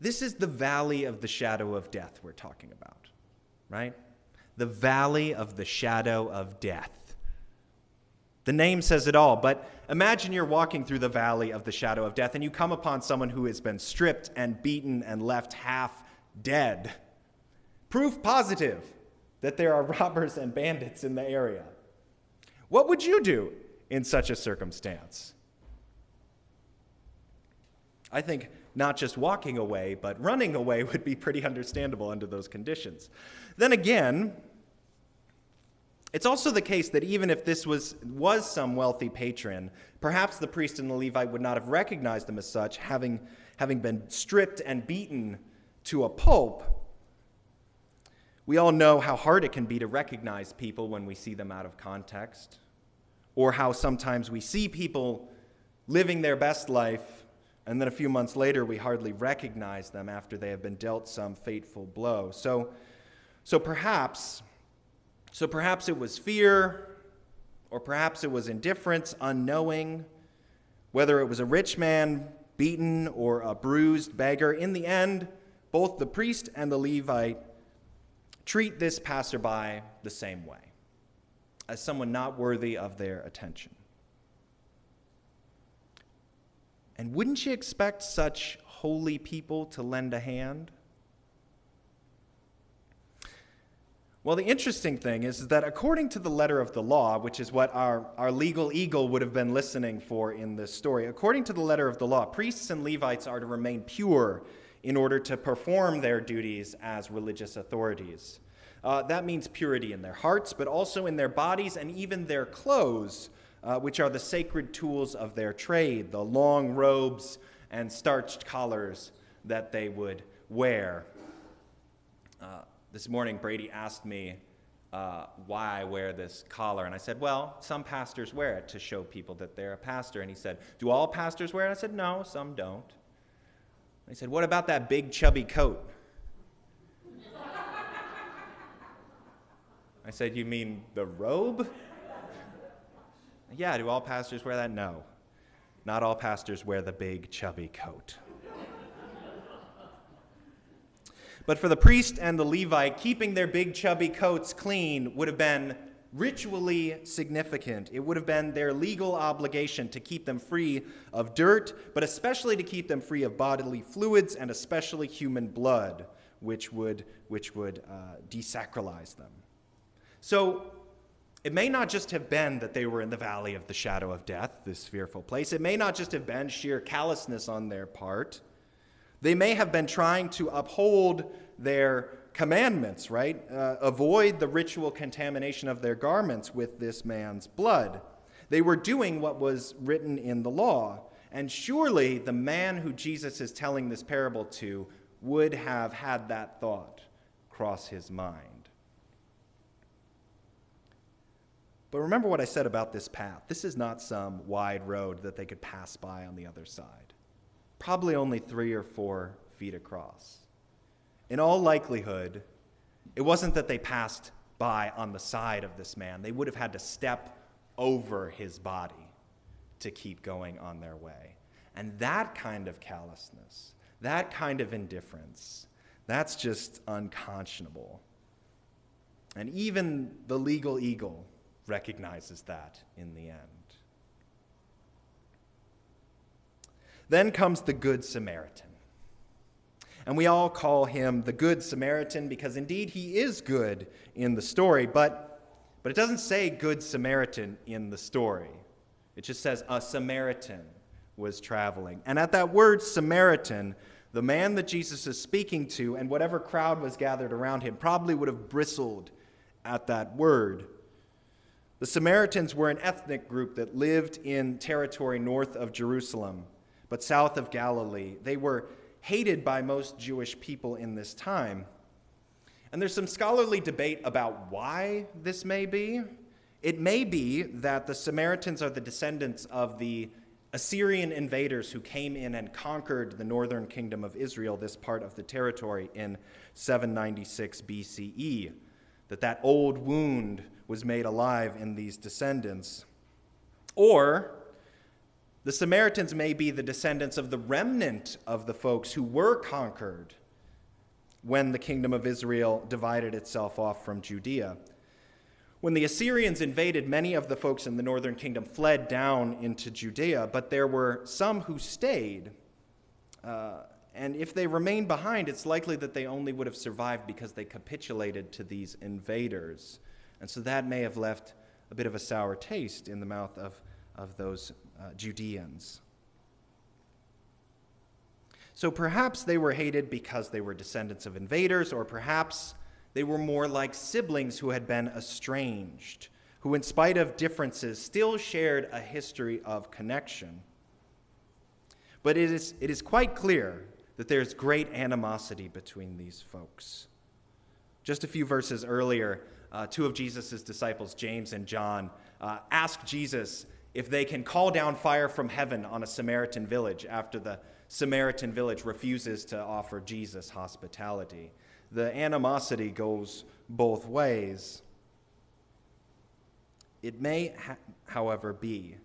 this 0.00 0.22
is 0.22 0.34
the 0.34 0.46
valley 0.46 1.04
of 1.04 1.20
the 1.20 1.28
shadow 1.28 1.76
of 1.76 1.90
death 1.90 2.18
we're 2.22 2.32
talking 2.32 2.72
about, 2.72 3.06
right? 3.68 3.94
the 4.58 4.66
valley 4.66 5.32
of 5.32 5.56
the 5.56 5.64
shadow 5.64 6.28
of 6.30 6.60
death. 6.60 6.90
The 8.48 8.54
name 8.54 8.80
says 8.80 9.06
it 9.06 9.14
all, 9.14 9.36
but 9.36 9.70
imagine 9.90 10.32
you're 10.32 10.46
walking 10.46 10.82
through 10.82 11.00
the 11.00 11.08
valley 11.10 11.52
of 11.52 11.64
the 11.64 11.70
shadow 11.70 12.06
of 12.06 12.14
death 12.14 12.34
and 12.34 12.42
you 12.42 12.50
come 12.50 12.72
upon 12.72 13.02
someone 13.02 13.28
who 13.28 13.44
has 13.44 13.60
been 13.60 13.78
stripped 13.78 14.30
and 14.36 14.62
beaten 14.62 15.02
and 15.02 15.20
left 15.20 15.52
half 15.52 16.02
dead. 16.40 16.90
Proof 17.90 18.22
positive 18.22 18.82
that 19.42 19.58
there 19.58 19.74
are 19.74 19.82
robbers 20.00 20.38
and 20.38 20.54
bandits 20.54 21.04
in 21.04 21.14
the 21.14 21.28
area. 21.28 21.64
What 22.70 22.88
would 22.88 23.04
you 23.04 23.20
do 23.22 23.52
in 23.90 24.02
such 24.02 24.30
a 24.30 24.34
circumstance? 24.34 25.34
I 28.10 28.22
think 28.22 28.48
not 28.74 28.96
just 28.96 29.18
walking 29.18 29.58
away, 29.58 29.92
but 29.92 30.18
running 30.22 30.54
away 30.54 30.82
would 30.84 31.04
be 31.04 31.14
pretty 31.14 31.44
understandable 31.44 32.08
under 32.08 32.24
those 32.26 32.48
conditions. 32.48 33.10
Then 33.58 33.72
again, 33.72 34.32
it's 36.12 36.26
also 36.26 36.50
the 36.50 36.62
case 36.62 36.88
that 36.90 37.04
even 37.04 37.28
if 37.28 37.44
this 37.44 37.66
was, 37.66 37.94
was 38.02 38.50
some 38.50 38.76
wealthy 38.76 39.08
patron, 39.08 39.70
perhaps 40.00 40.38
the 40.38 40.46
priest 40.46 40.78
and 40.78 40.88
the 40.88 40.94
Levite 40.94 41.30
would 41.30 41.42
not 41.42 41.56
have 41.56 41.68
recognized 41.68 42.28
him 42.28 42.38
as 42.38 42.48
such, 42.50 42.78
having, 42.78 43.20
having 43.58 43.80
been 43.80 44.08
stripped 44.08 44.62
and 44.64 44.86
beaten 44.86 45.38
to 45.84 46.04
a 46.04 46.08
pulp. 46.08 46.64
We 48.46 48.56
all 48.56 48.72
know 48.72 49.00
how 49.00 49.16
hard 49.16 49.44
it 49.44 49.52
can 49.52 49.66
be 49.66 49.78
to 49.78 49.86
recognize 49.86 50.54
people 50.54 50.88
when 50.88 51.04
we 51.04 51.14
see 51.14 51.34
them 51.34 51.52
out 51.52 51.66
of 51.66 51.76
context, 51.76 52.58
or 53.34 53.52
how 53.52 53.72
sometimes 53.72 54.30
we 54.30 54.40
see 54.40 54.68
people 54.68 55.28
living 55.86 56.22
their 56.22 56.36
best 56.36 56.70
life, 56.70 57.26
and 57.66 57.78
then 57.78 57.88
a 57.88 57.90
few 57.90 58.08
months 58.08 58.34
later 58.34 58.64
we 58.64 58.78
hardly 58.78 59.12
recognize 59.12 59.90
them 59.90 60.08
after 60.08 60.38
they 60.38 60.48
have 60.48 60.62
been 60.62 60.76
dealt 60.76 61.06
some 61.06 61.34
fateful 61.34 61.84
blow. 61.84 62.30
So, 62.30 62.70
so 63.44 63.58
perhaps 63.58 64.42
so 65.38 65.46
perhaps 65.46 65.88
it 65.88 65.96
was 65.96 66.18
fear, 66.18 66.88
or 67.70 67.78
perhaps 67.78 68.24
it 68.24 68.30
was 68.32 68.48
indifference, 68.48 69.14
unknowing, 69.20 70.04
whether 70.90 71.20
it 71.20 71.26
was 71.26 71.38
a 71.38 71.44
rich 71.44 71.78
man 71.78 72.26
beaten 72.56 73.06
or 73.06 73.42
a 73.42 73.54
bruised 73.54 74.16
beggar. 74.16 74.52
In 74.52 74.72
the 74.72 74.84
end, 74.84 75.28
both 75.70 75.98
the 75.98 76.06
priest 76.06 76.48
and 76.56 76.72
the 76.72 76.76
Levite 76.76 77.38
treat 78.46 78.80
this 78.80 78.98
passerby 78.98 79.80
the 80.02 80.10
same 80.10 80.44
way 80.44 80.58
as 81.68 81.80
someone 81.80 82.10
not 82.10 82.36
worthy 82.36 82.76
of 82.76 82.98
their 82.98 83.20
attention. 83.20 83.72
And 86.96 87.14
wouldn't 87.14 87.46
you 87.46 87.52
expect 87.52 88.02
such 88.02 88.58
holy 88.64 89.18
people 89.18 89.66
to 89.66 89.84
lend 89.84 90.14
a 90.14 90.18
hand? 90.18 90.72
Well, 94.24 94.34
the 94.34 94.44
interesting 94.44 94.98
thing 94.98 95.22
is, 95.22 95.46
that 95.48 95.62
according 95.62 96.08
to 96.10 96.18
the 96.18 96.28
letter 96.28 96.60
of 96.60 96.72
the 96.72 96.82
law, 96.82 97.18
which 97.18 97.38
is 97.38 97.52
what 97.52 97.72
our, 97.74 98.04
our 98.18 98.32
legal 98.32 98.72
eagle 98.72 99.08
would 99.10 99.22
have 99.22 99.32
been 99.32 99.54
listening 99.54 100.00
for 100.00 100.32
in 100.32 100.56
this 100.56 100.74
story, 100.74 101.06
according 101.06 101.44
to 101.44 101.52
the 101.52 101.60
letter 101.60 101.86
of 101.86 101.98
the 101.98 102.06
law, 102.06 102.24
priests 102.24 102.70
and 102.70 102.82
Levites 102.82 103.28
are 103.28 103.38
to 103.38 103.46
remain 103.46 103.80
pure 103.82 104.42
in 104.82 104.96
order 104.96 105.20
to 105.20 105.36
perform 105.36 106.00
their 106.00 106.20
duties 106.20 106.74
as 106.82 107.10
religious 107.12 107.56
authorities. 107.56 108.40
Uh, 108.82 109.02
that 109.02 109.24
means 109.24 109.46
purity 109.46 109.92
in 109.92 110.02
their 110.02 110.12
hearts, 110.12 110.52
but 110.52 110.66
also 110.66 111.06
in 111.06 111.16
their 111.16 111.28
bodies 111.28 111.76
and 111.76 111.90
even 111.92 112.26
their 112.26 112.44
clothes, 112.44 113.30
uh, 113.62 113.78
which 113.78 114.00
are 114.00 114.10
the 114.10 114.18
sacred 114.18 114.74
tools 114.74 115.14
of 115.14 115.36
their 115.36 115.52
trade, 115.52 116.10
the 116.10 116.22
long 116.22 116.70
robes 116.70 117.38
and 117.70 117.90
starched 117.90 118.44
collars 118.44 119.12
that 119.44 119.70
they 119.70 119.88
would 119.88 120.22
wear. 120.48 121.06
Uh, 122.40 122.62
this 122.98 123.08
morning, 123.08 123.38
Brady 123.40 123.70
asked 123.70 124.04
me 124.04 124.34
uh, 124.92 125.26
why 125.46 125.82
I 125.82 125.84
wear 125.84 126.12
this 126.12 126.44
collar, 126.48 126.84
and 126.84 126.92
I 126.92 126.98
said, 126.98 127.20
Well, 127.20 127.56
some 127.60 127.84
pastors 127.84 128.34
wear 128.34 128.58
it 128.58 128.66
to 128.70 128.80
show 128.80 129.04
people 129.04 129.36
that 129.36 129.54
they're 129.54 129.74
a 129.74 129.76
pastor. 129.76 130.20
And 130.20 130.28
he 130.28 130.34
said, 130.34 130.58
Do 130.80 130.90
all 130.90 131.06
pastors 131.06 131.54
wear 131.54 131.68
it? 131.68 131.70
I 131.70 131.74
said, 131.74 131.94
No, 131.94 132.24
some 132.26 132.56
don't. 132.56 132.92
He 134.08 134.16
said, 134.16 134.28
What 134.28 134.42
about 134.42 134.66
that 134.66 134.88
big 134.88 135.12
chubby 135.12 135.44
coat? 135.44 135.88
I 140.04 140.10
said, 140.10 140.36
You 140.36 140.44
mean 140.44 140.82
the 140.94 141.06
robe? 141.06 141.70
yeah, 143.56 143.78
do 143.78 143.88
all 143.88 144.00
pastors 144.00 144.44
wear 144.44 144.56
that? 144.56 144.72
No. 144.72 145.04
Not 145.84 146.02
all 146.02 146.16
pastors 146.16 146.66
wear 146.66 146.82
the 146.82 146.90
big 146.90 147.30
chubby 147.30 147.68
coat. 147.68 148.16
But 151.48 151.58
for 151.58 151.70
the 151.70 151.76
priest 151.78 152.18
and 152.20 152.38
the 152.38 152.44
Levite, 152.44 152.98
keeping 152.98 153.32
their 153.32 153.46
big 153.46 153.72
chubby 153.72 154.10
coats 154.10 154.52
clean 154.52 155.14
would 155.14 155.28
have 155.28 155.38
been 155.38 155.74
ritually 156.12 157.00
significant. 157.04 157.88
It 157.90 158.00
would 158.00 158.18
have 158.18 158.26
been 158.26 158.52
their 158.52 158.74
legal 158.74 159.14
obligation 159.14 159.88
to 159.88 159.98
keep 159.98 160.26
them 160.26 160.38
free 160.38 160.82
of 161.10 161.34
dirt, 161.34 161.94
but 161.94 162.04
especially 162.04 162.54
to 162.56 162.62
keep 162.62 162.86
them 162.86 163.00
free 163.00 163.22
of 163.22 163.38
bodily 163.38 163.80
fluids 163.80 164.34
and 164.34 164.50
especially 164.50 165.06
human 165.06 165.48
blood, 165.48 166.04
which 166.40 166.70
would, 166.70 167.06
which 167.28 167.54
would 167.54 167.82
uh, 167.90 168.16
desacralize 168.28 169.16
them. 169.16 169.32
So 170.20 170.70
it 171.44 171.54
may 171.54 171.70
not 171.70 171.88
just 171.88 172.10
have 172.10 172.28
been 172.28 172.58
that 172.58 172.74
they 172.74 172.84
were 172.84 173.00
in 173.00 173.08
the 173.08 173.16
valley 173.16 173.54
of 173.54 173.66
the 173.66 173.74
shadow 173.74 174.12
of 174.12 174.26
death, 174.26 174.52
this 174.66 174.86
fearful 174.86 175.22
place. 175.22 175.54
It 175.54 175.62
may 175.62 175.78
not 175.78 175.94
just 175.94 176.12
have 176.12 176.26
been 176.26 176.50
sheer 176.50 176.78
callousness 176.78 177.48
on 177.48 177.70
their 177.70 177.86
part. 177.86 178.42
They 179.20 179.34
may 179.34 179.54
have 179.54 179.72
been 179.72 179.86
trying 179.86 180.28
to 180.30 180.48
uphold 180.48 181.24
their 181.58 182.18
commandments, 182.32 183.10
right? 183.10 183.42
Uh, 183.50 183.76
avoid 183.80 184.38
the 184.38 184.46
ritual 184.46 184.90
contamination 184.90 185.68
of 185.68 185.82
their 185.82 185.96
garments 185.96 186.54
with 186.54 186.78
this 186.78 187.04
man's 187.04 187.46
blood. 187.46 188.00
They 188.48 188.62
were 188.62 188.76
doing 188.76 189.20
what 189.20 189.40
was 189.40 189.74
written 189.80 190.18
in 190.18 190.42
the 190.42 190.50
law. 190.50 191.02
And 191.32 191.50
surely 191.50 192.18
the 192.18 192.32
man 192.32 192.78
who 192.78 192.92
Jesus 192.92 193.40
is 193.40 193.52
telling 193.52 193.88
this 193.88 194.02
parable 194.02 194.44
to 194.44 194.86
would 195.20 195.52
have 195.52 195.92
had 195.92 196.28
that 196.28 196.60
thought 196.60 197.02
cross 197.50 197.88
his 197.88 198.10
mind. 198.10 198.68
But 201.90 202.00
remember 202.00 202.28
what 202.28 202.40
I 202.40 202.44
said 202.44 202.66
about 202.66 202.92
this 202.92 203.08
path. 203.08 203.42
This 203.48 203.64
is 203.64 203.76
not 203.76 204.00
some 204.00 204.46
wide 204.46 204.86
road 204.86 205.22
that 205.22 205.36
they 205.36 205.46
could 205.46 205.60
pass 205.60 205.96
by 205.96 206.26
on 206.26 206.36
the 206.36 206.46
other 206.46 206.64
side. 206.64 207.14
Probably 207.78 208.14
only 208.14 208.38
three 208.38 208.72
or 208.72 208.82
four 208.82 209.36
feet 209.56 209.74
across. 209.74 210.38
In 211.30 211.40
all 211.40 211.60
likelihood, 211.60 212.42
it 213.16 213.22
wasn't 213.22 213.54
that 213.54 213.68
they 213.68 213.78
passed 213.78 214.32
by 214.58 214.92
on 214.96 215.12
the 215.12 215.18
side 215.18 215.64
of 215.64 215.76
this 215.76 215.96
man, 215.96 216.22
they 216.22 216.32
would 216.32 216.48
have 216.48 216.56
had 216.56 216.72
to 216.72 216.78
step 216.78 217.36
over 217.76 218.30
his 218.30 218.58
body 218.58 218.94
to 219.80 219.90
keep 219.90 220.22
going 220.22 220.58
on 220.58 220.80
their 220.80 220.96
way. 220.96 221.36
And 221.76 221.96
that 222.00 222.34
kind 222.34 222.66
of 222.66 222.80
callousness, 222.80 223.74
that 224.00 224.32
kind 224.32 224.60
of 224.60 224.74
indifference, 224.74 225.68
that's 226.06 226.34
just 226.34 226.80
unconscionable. 226.88 228.00
And 229.36 229.48
even 229.50 230.10
the 230.26 230.38
legal 230.38 230.80
eagle 230.80 231.24
recognizes 231.68 232.42
that 232.42 232.80
in 232.96 233.14
the 233.14 233.28
end. 233.28 233.57
Then 237.08 237.30
comes 237.30 237.62
the 237.62 237.72
Good 237.72 238.04
Samaritan. 238.04 238.66
And 240.06 240.16
we 240.16 240.26
all 240.26 240.48
call 240.48 240.86
him 240.86 241.22
the 241.22 241.32
Good 241.32 241.62
Samaritan 241.62 242.28
because 242.28 242.56
indeed 242.56 242.90
he 242.90 243.18
is 243.18 243.40
good 243.40 243.86
in 244.14 244.34
the 244.34 244.42
story, 244.42 244.86
but, 244.86 245.40
but 245.82 245.90
it 245.90 245.96
doesn't 245.96 246.18
say 246.18 246.48
Good 246.48 246.82
Samaritan 246.82 247.58
in 247.66 247.90
the 247.90 247.98
story. 247.98 248.50
It 249.16 249.24
just 249.24 249.42
says 249.42 249.64
a 249.68 249.80
Samaritan 249.80 250.62
was 251.16 251.40
traveling. 251.40 252.00
And 252.06 252.18
at 252.18 252.32
that 252.32 252.54
word 252.54 252.80
Samaritan, 252.80 253.74
the 254.12 254.22
man 254.22 254.54
that 254.54 254.66
Jesus 254.66 255.06
is 255.06 255.20
speaking 255.20 255.66
to 255.68 255.96
and 255.96 256.08
whatever 256.08 256.40
crowd 256.40 256.80
was 256.80 256.96
gathered 256.96 257.32
around 257.32 257.62
him 257.62 257.76
probably 257.76 258.14
would 258.14 258.28
have 258.28 258.48
bristled 258.48 259.10
at 259.64 259.86
that 259.88 260.16
word. 260.16 260.66
The 261.80 261.86
Samaritans 261.86 262.54
were 262.54 262.70
an 262.70 262.78
ethnic 262.80 263.28
group 263.28 263.56
that 263.56 263.76
lived 263.76 264.18
in 264.24 264.58
territory 264.58 265.18
north 265.18 265.54
of 265.54 265.72
Jerusalem, 265.72 266.44
but 266.88 267.02
south 267.02 267.36
of 267.36 267.50
Galilee. 267.50 268.16
They 268.22 268.36
were 268.36 268.66
hated 269.00 269.44
by 269.44 269.62
most 269.62 269.98
Jewish 269.98 270.38
people 270.40 270.76
in 270.76 270.94
this 270.94 271.14
time. 271.14 271.66
And 272.72 272.80
there's 272.80 272.94
some 272.94 273.06
scholarly 273.06 273.60
debate 273.60 274.00
about 274.04 274.50
why 274.50 275.06
this 275.22 275.44
may 275.44 275.66
be. 275.66 276.02
It 276.62 276.80
may 276.80 277.04
be 277.04 277.42
that 277.42 277.86
the 277.86 277.94
Samaritans 277.94 278.62
are 278.62 278.70
the 278.70 278.80
descendants 278.80 279.44
of 279.46 279.78
the 279.78 280.10
Assyrian 280.52 281.12
invaders 281.12 281.70
who 281.70 281.80
came 281.80 282.16
in 282.16 282.34
and 282.34 282.52
conquered 282.52 283.18
the 283.18 283.24
northern 283.24 283.66
kingdom 283.66 284.02
of 284.02 284.16
Israel, 284.16 284.56
this 284.56 284.76
part 284.76 285.02
of 285.02 285.14
the 285.14 285.22
territory, 285.22 285.90
in 285.94 286.16
796 286.54 287.62
BCE. 287.62 288.52
That 289.08 289.20
that 289.20 289.40
old 289.42 289.78
wound 289.78 290.42
was 290.66 290.84
made 290.84 291.06
alive 291.06 291.56
in 291.58 291.74
these 291.74 291.96
descendants. 291.96 292.84
Or 293.74 294.37
the 295.48 295.52
Samaritans 295.52 296.14
may 296.14 296.34
be 296.34 296.50
the 296.50 296.62
descendants 296.62 297.16
of 297.16 297.30
the 297.30 297.38
remnant 297.38 298.18
of 298.26 298.44
the 298.44 298.52
folks 298.52 298.92
who 298.92 299.02
were 299.02 299.34
conquered 299.34 300.12
when 301.22 301.52
the 301.52 301.58
kingdom 301.58 301.94
of 301.94 302.06
Israel 302.06 302.62
divided 302.68 303.14
itself 303.14 303.58
off 303.58 303.82
from 303.82 304.02
Judea. 304.02 304.58
When 305.62 305.72
the 305.72 305.84
Assyrians 305.84 306.42
invaded, 306.42 306.86
many 306.86 307.14
of 307.14 307.28
the 307.28 307.34
folks 307.34 307.66
in 307.66 307.78
the 307.78 307.82
northern 307.82 308.14
kingdom 308.14 308.44
fled 308.44 308.88
down 308.88 309.38
into 309.40 309.70
Judea, 309.70 310.28
but 310.30 310.50
there 310.50 310.66
were 310.66 311.00
some 311.04 311.40
who 311.40 311.58
stayed. 311.58 312.30
Uh, 313.24 313.60
and 313.94 314.16
if 314.16 314.34
they 314.34 314.46
remained 314.46 314.86
behind, 314.86 315.30
it's 315.30 315.46
likely 315.46 315.76
that 315.76 315.94
they 315.94 316.04
only 316.04 316.34
would 316.34 316.46
have 316.46 316.56
survived 316.56 317.06
because 317.06 317.32
they 317.32 317.46
capitulated 317.46 318.32
to 318.32 318.44
these 318.44 318.76
invaders. 318.82 319.80
And 320.20 320.28
so 320.28 320.40
that 320.42 320.68
may 320.68 320.82
have 320.82 320.98
left 320.98 321.32
a 321.70 321.74
bit 321.74 321.86
of 321.86 321.94
a 321.94 321.98
sour 321.98 322.36
taste 322.36 322.86
in 322.86 323.00
the 323.00 323.06
mouth 323.06 323.38
of, 323.38 323.58
of 323.96 324.14
those 324.18 324.52
uh, 324.80 324.94
Judeans. 324.96 325.80
So 328.54 328.70
perhaps 328.70 329.22
they 329.22 329.38
were 329.38 329.52
hated 329.52 329.88
because 329.88 330.30
they 330.30 330.40
were 330.40 330.54
descendants 330.54 331.06
of 331.06 331.16
invaders, 331.16 331.72
or 331.72 331.84
perhaps 331.84 332.54
they 332.92 333.04
were 333.04 333.18
more 333.18 333.46
like 333.46 333.72
siblings 333.72 334.38
who 334.38 334.50
had 334.50 334.66
been 334.66 334.88
estranged, 334.88 336.08
who, 336.40 336.54
in 336.54 336.62
spite 336.62 336.96
of 336.96 337.16
differences, 337.16 337.80
still 337.80 338.16
shared 338.16 338.68
a 338.72 338.80
history 338.80 339.40
of 339.44 339.70
connection. 339.70 340.42
But 342.02 342.16
it 342.16 342.32
is, 342.32 342.54
it 342.60 342.70
is 342.70 342.82
quite 342.82 343.14
clear 343.14 343.64
that 343.96 344.08
there's 344.08 344.34
great 344.34 344.72
animosity 344.72 345.48
between 345.48 345.96
these 345.96 346.22
folks. 346.32 346.88
Just 347.84 348.04
a 348.04 348.08
few 348.08 348.24
verses 348.24 348.64
earlier, 348.64 349.20
uh, 349.52 349.66
two 349.66 349.86
of 349.86 349.94
Jesus' 349.94 350.42
disciples, 350.42 350.94
James 350.94 351.32
and 351.32 351.46
John, 351.46 351.90
uh, 352.20 352.38
ask 352.50 352.84
Jesus 352.84 353.46
if 353.74 353.88
they 353.90 354.04
can 354.04 354.24
call 354.24 354.50
down 354.50 354.74
fire 354.74 355.08
from 355.08 355.28
heaven 355.28 355.64
on 355.64 355.82
a 355.82 355.86
Samaritan 355.86 356.46
village 356.46 356.86
after 356.88 357.18
the 357.18 357.38
Samaritan 357.68 358.32
village 358.32 358.64
refuses 358.64 359.24
to 359.26 359.38
offer 359.38 359.80
Jesus 359.80 360.30
hospitality. 360.30 361.32
The 361.70 361.94
animosity 361.94 362.70
goes 362.70 363.24
both 363.48 363.86
ways. 363.86 364.62
It 366.82 367.00
may, 367.00 367.34
ha- 367.38 367.56
however, 367.84 368.32
be 368.32 368.76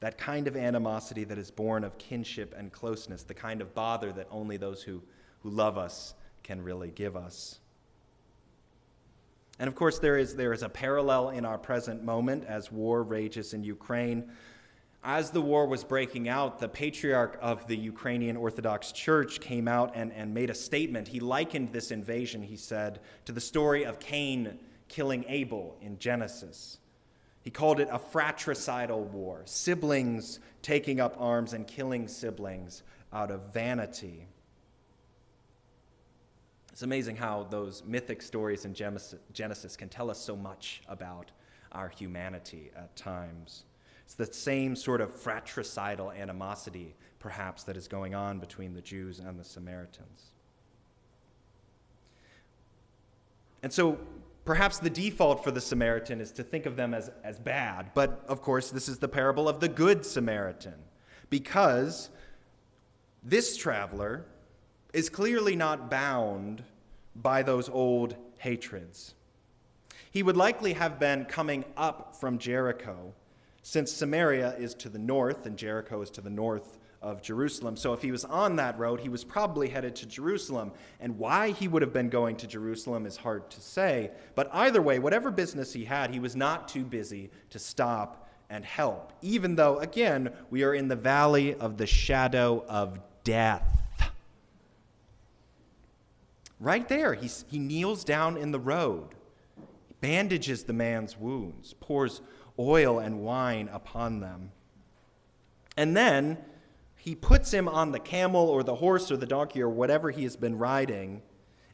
that 0.00 0.16
kind 0.16 0.48
of 0.48 0.56
animosity 0.56 1.24
that 1.24 1.38
is 1.38 1.50
born 1.50 1.84
of 1.84 1.98
kinship 1.98 2.54
and 2.56 2.72
closeness, 2.72 3.22
the 3.22 3.34
kind 3.34 3.60
of 3.60 3.74
bother 3.74 4.12
that 4.12 4.26
only 4.30 4.56
those 4.56 4.82
who, 4.82 5.02
who 5.40 5.50
love 5.50 5.76
us 5.76 6.14
can 6.42 6.62
really 6.62 6.90
give 6.90 7.16
us. 7.16 7.60
And 9.60 9.68
of 9.68 9.74
course, 9.74 9.98
there 9.98 10.16
is, 10.16 10.34
there 10.34 10.54
is 10.54 10.62
a 10.62 10.70
parallel 10.70 11.28
in 11.28 11.44
our 11.44 11.58
present 11.58 12.02
moment 12.02 12.44
as 12.46 12.72
war 12.72 13.02
rages 13.02 13.52
in 13.52 13.62
Ukraine. 13.62 14.30
As 15.04 15.30
the 15.30 15.42
war 15.42 15.66
was 15.66 15.84
breaking 15.84 16.30
out, 16.30 16.58
the 16.58 16.68
patriarch 16.68 17.38
of 17.42 17.66
the 17.66 17.76
Ukrainian 17.76 18.38
Orthodox 18.38 18.90
Church 18.90 19.38
came 19.38 19.68
out 19.68 19.92
and, 19.94 20.14
and 20.14 20.32
made 20.32 20.48
a 20.48 20.54
statement. 20.54 21.08
He 21.08 21.20
likened 21.20 21.74
this 21.74 21.90
invasion, 21.90 22.42
he 22.42 22.56
said, 22.56 23.00
to 23.26 23.32
the 23.32 23.40
story 23.40 23.84
of 23.84 24.00
Cain 24.00 24.58
killing 24.88 25.26
Abel 25.28 25.76
in 25.82 25.98
Genesis. 25.98 26.78
He 27.42 27.50
called 27.50 27.80
it 27.80 27.88
a 27.92 27.98
fratricidal 27.98 29.04
war, 29.04 29.42
siblings 29.44 30.40
taking 30.62 31.00
up 31.00 31.16
arms 31.18 31.52
and 31.52 31.66
killing 31.66 32.08
siblings 32.08 32.82
out 33.12 33.30
of 33.30 33.52
vanity. 33.52 34.26
It's 36.80 36.84
amazing 36.86 37.16
how 37.16 37.46
those 37.50 37.82
mythic 37.86 38.22
stories 38.22 38.64
in 38.64 38.72
Genesis 38.72 39.76
can 39.76 39.90
tell 39.90 40.10
us 40.10 40.18
so 40.18 40.34
much 40.34 40.80
about 40.88 41.30
our 41.72 41.90
humanity 41.90 42.70
at 42.74 42.96
times. 42.96 43.64
It's 44.06 44.14
the 44.14 44.24
same 44.24 44.74
sort 44.74 45.02
of 45.02 45.14
fratricidal 45.14 46.10
animosity, 46.10 46.94
perhaps, 47.18 47.64
that 47.64 47.76
is 47.76 47.86
going 47.86 48.14
on 48.14 48.38
between 48.38 48.72
the 48.72 48.80
Jews 48.80 49.18
and 49.18 49.38
the 49.38 49.44
Samaritans. 49.44 50.30
And 53.62 53.70
so 53.70 53.98
Perhaps 54.46 54.78
the 54.78 54.88
default 54.88 55.44
for 55.44 55.50
the 55.50 55.60
Samaritan 55.60 56.18
is 56.18 56.32
to 56.32 56.42
think 56.42 56.64
of 56.64 56.74
them 56.74 56.94
as, 56.94 57.10
as 57.22 57.38
bad, 57.38 57.90
but 57.92 58.24
of 58.26 58.40
course, 58.40 58.70
this 58.70 58.88
is 58.88 58.98
the 58.98 59.06
parable 59.06 59.50
of 59.50 59.60
the 59.60 59.68
Good 59.68 60.04
Samaritan, 60.04 60.76
because 61.28 62.08
this 63.22 63.54
traveler 63.58 64.24
is 64.92 65.08
clearly 65.08 65.56
not 65.56 65.90
bound 65.90 66.62
by 67.14 67.42
those 67.42 67.68
old 67.68 68.16
hatreds. 68.38 69.14
He 70.10 70.22
would 70.22 70.36
likely 70.36 70.72
have 70.72 70.98
been 70.98 71.24
coming 71.24 71.64
up 71.76 72.16
from 72.16 72.38
Jericho, 72.38 73.14
since 73.62 73.92
Samaria 73.92 74.56
is 74.56 74.74
to 74.74 74.88
the 74.88 74.98
north 74.98 75.46
and 75.46 75.56
Jericho 75.56 76.02
is 76.02 76.10
to 76.10 76.20
the 76.20 76.30
north 76.30 76.78
of 77.02 77.22
Jerusalem. 77.22 77.76
So 77.76 77.92
if 77.92 78.02
he 78.02 78.10
was 78.10 78.24
on 78.24 78.56
that 78.56 78.78
road, 78.78 79.00
he 79.00 79.08
was 79.08 79.24
probably 79.24 79.68
headed 79.68 79.96
to 79.96 80.06
Jerusalem. 80.06 80.72
And 80.98 81.18
why 81.18 81.50
he 81.52 81.68
would 81.68 81.82
have 81.82 81.92
been 81.92 82.10
going 82.10 82.36
to 82.36 82.46
Jerusalem 82.46 83.06
is 83.06 83.16
hard 83.16 83.50
to 83.50 83.60
say. 83.60 84.10
But 84.34 84.50
either 84.52 84.82
way, 84.82 84.98
whatever 84.98 85.30
business 85.30 85.72
he 85.72 85.84
had, 85.84 86.10
he 86.10 86.20
was 86.20 86.36
not 86.36 86.68
too 86.68 86.84
busy 86.84 87.30
to 87.50 87.58
stop 87.58 88.28
and 88.50 88.64
help, 88.64 89.12
even 89.22 89.54
though, 89.54 89.78
again, 89.78 90.32
we 90.50 90.64
are 90.64 90.74
in 90.74 90.88
the 90.88 90.96
valley 90.96 91.54
of 91.54 91.76
the 91.76 91.86
shadow 91.86 92.64
of 92.68 92.98
death. 93.22 93.79
Right 96.60 96.86
there, 96.86 97.14
he's, 97.14 97.46
he 97.48 97.58
kneels 97.58 98.04
down 98.04 98.36
in 98.36 98.52
the 98.52 98.60
road, 98.60 99.14
bandages 100.02 100.64
the 100.64 100.74
man's 100.74 101.16
wounds, 101.16 101.74
pours 101.80 102.20
oil 102.58 102.98
and 102.98 103.20
wine 103.20 103.70
upon 103.72 104.20
them. 104.20 104.52
And 105.78 105.96
then 105.96 106.36
he 106.96 107.14
puts 107.14 107.50
him 107.50 107.66
on 107.66 107.92
the 107.92 107.98
camel 107.98 108.50
or 108.50 108.62
the 108.62 108.74
horse 108.74 109.10
or 109.10 109.16
the 109.16 109.24
donkey 109.24 109.62
or 109.62 109.70
whatever 109.70 110.10
he 110.10 110.22
has 110.24 110.36
been 110.36 110.58
riding, 110.58 111.22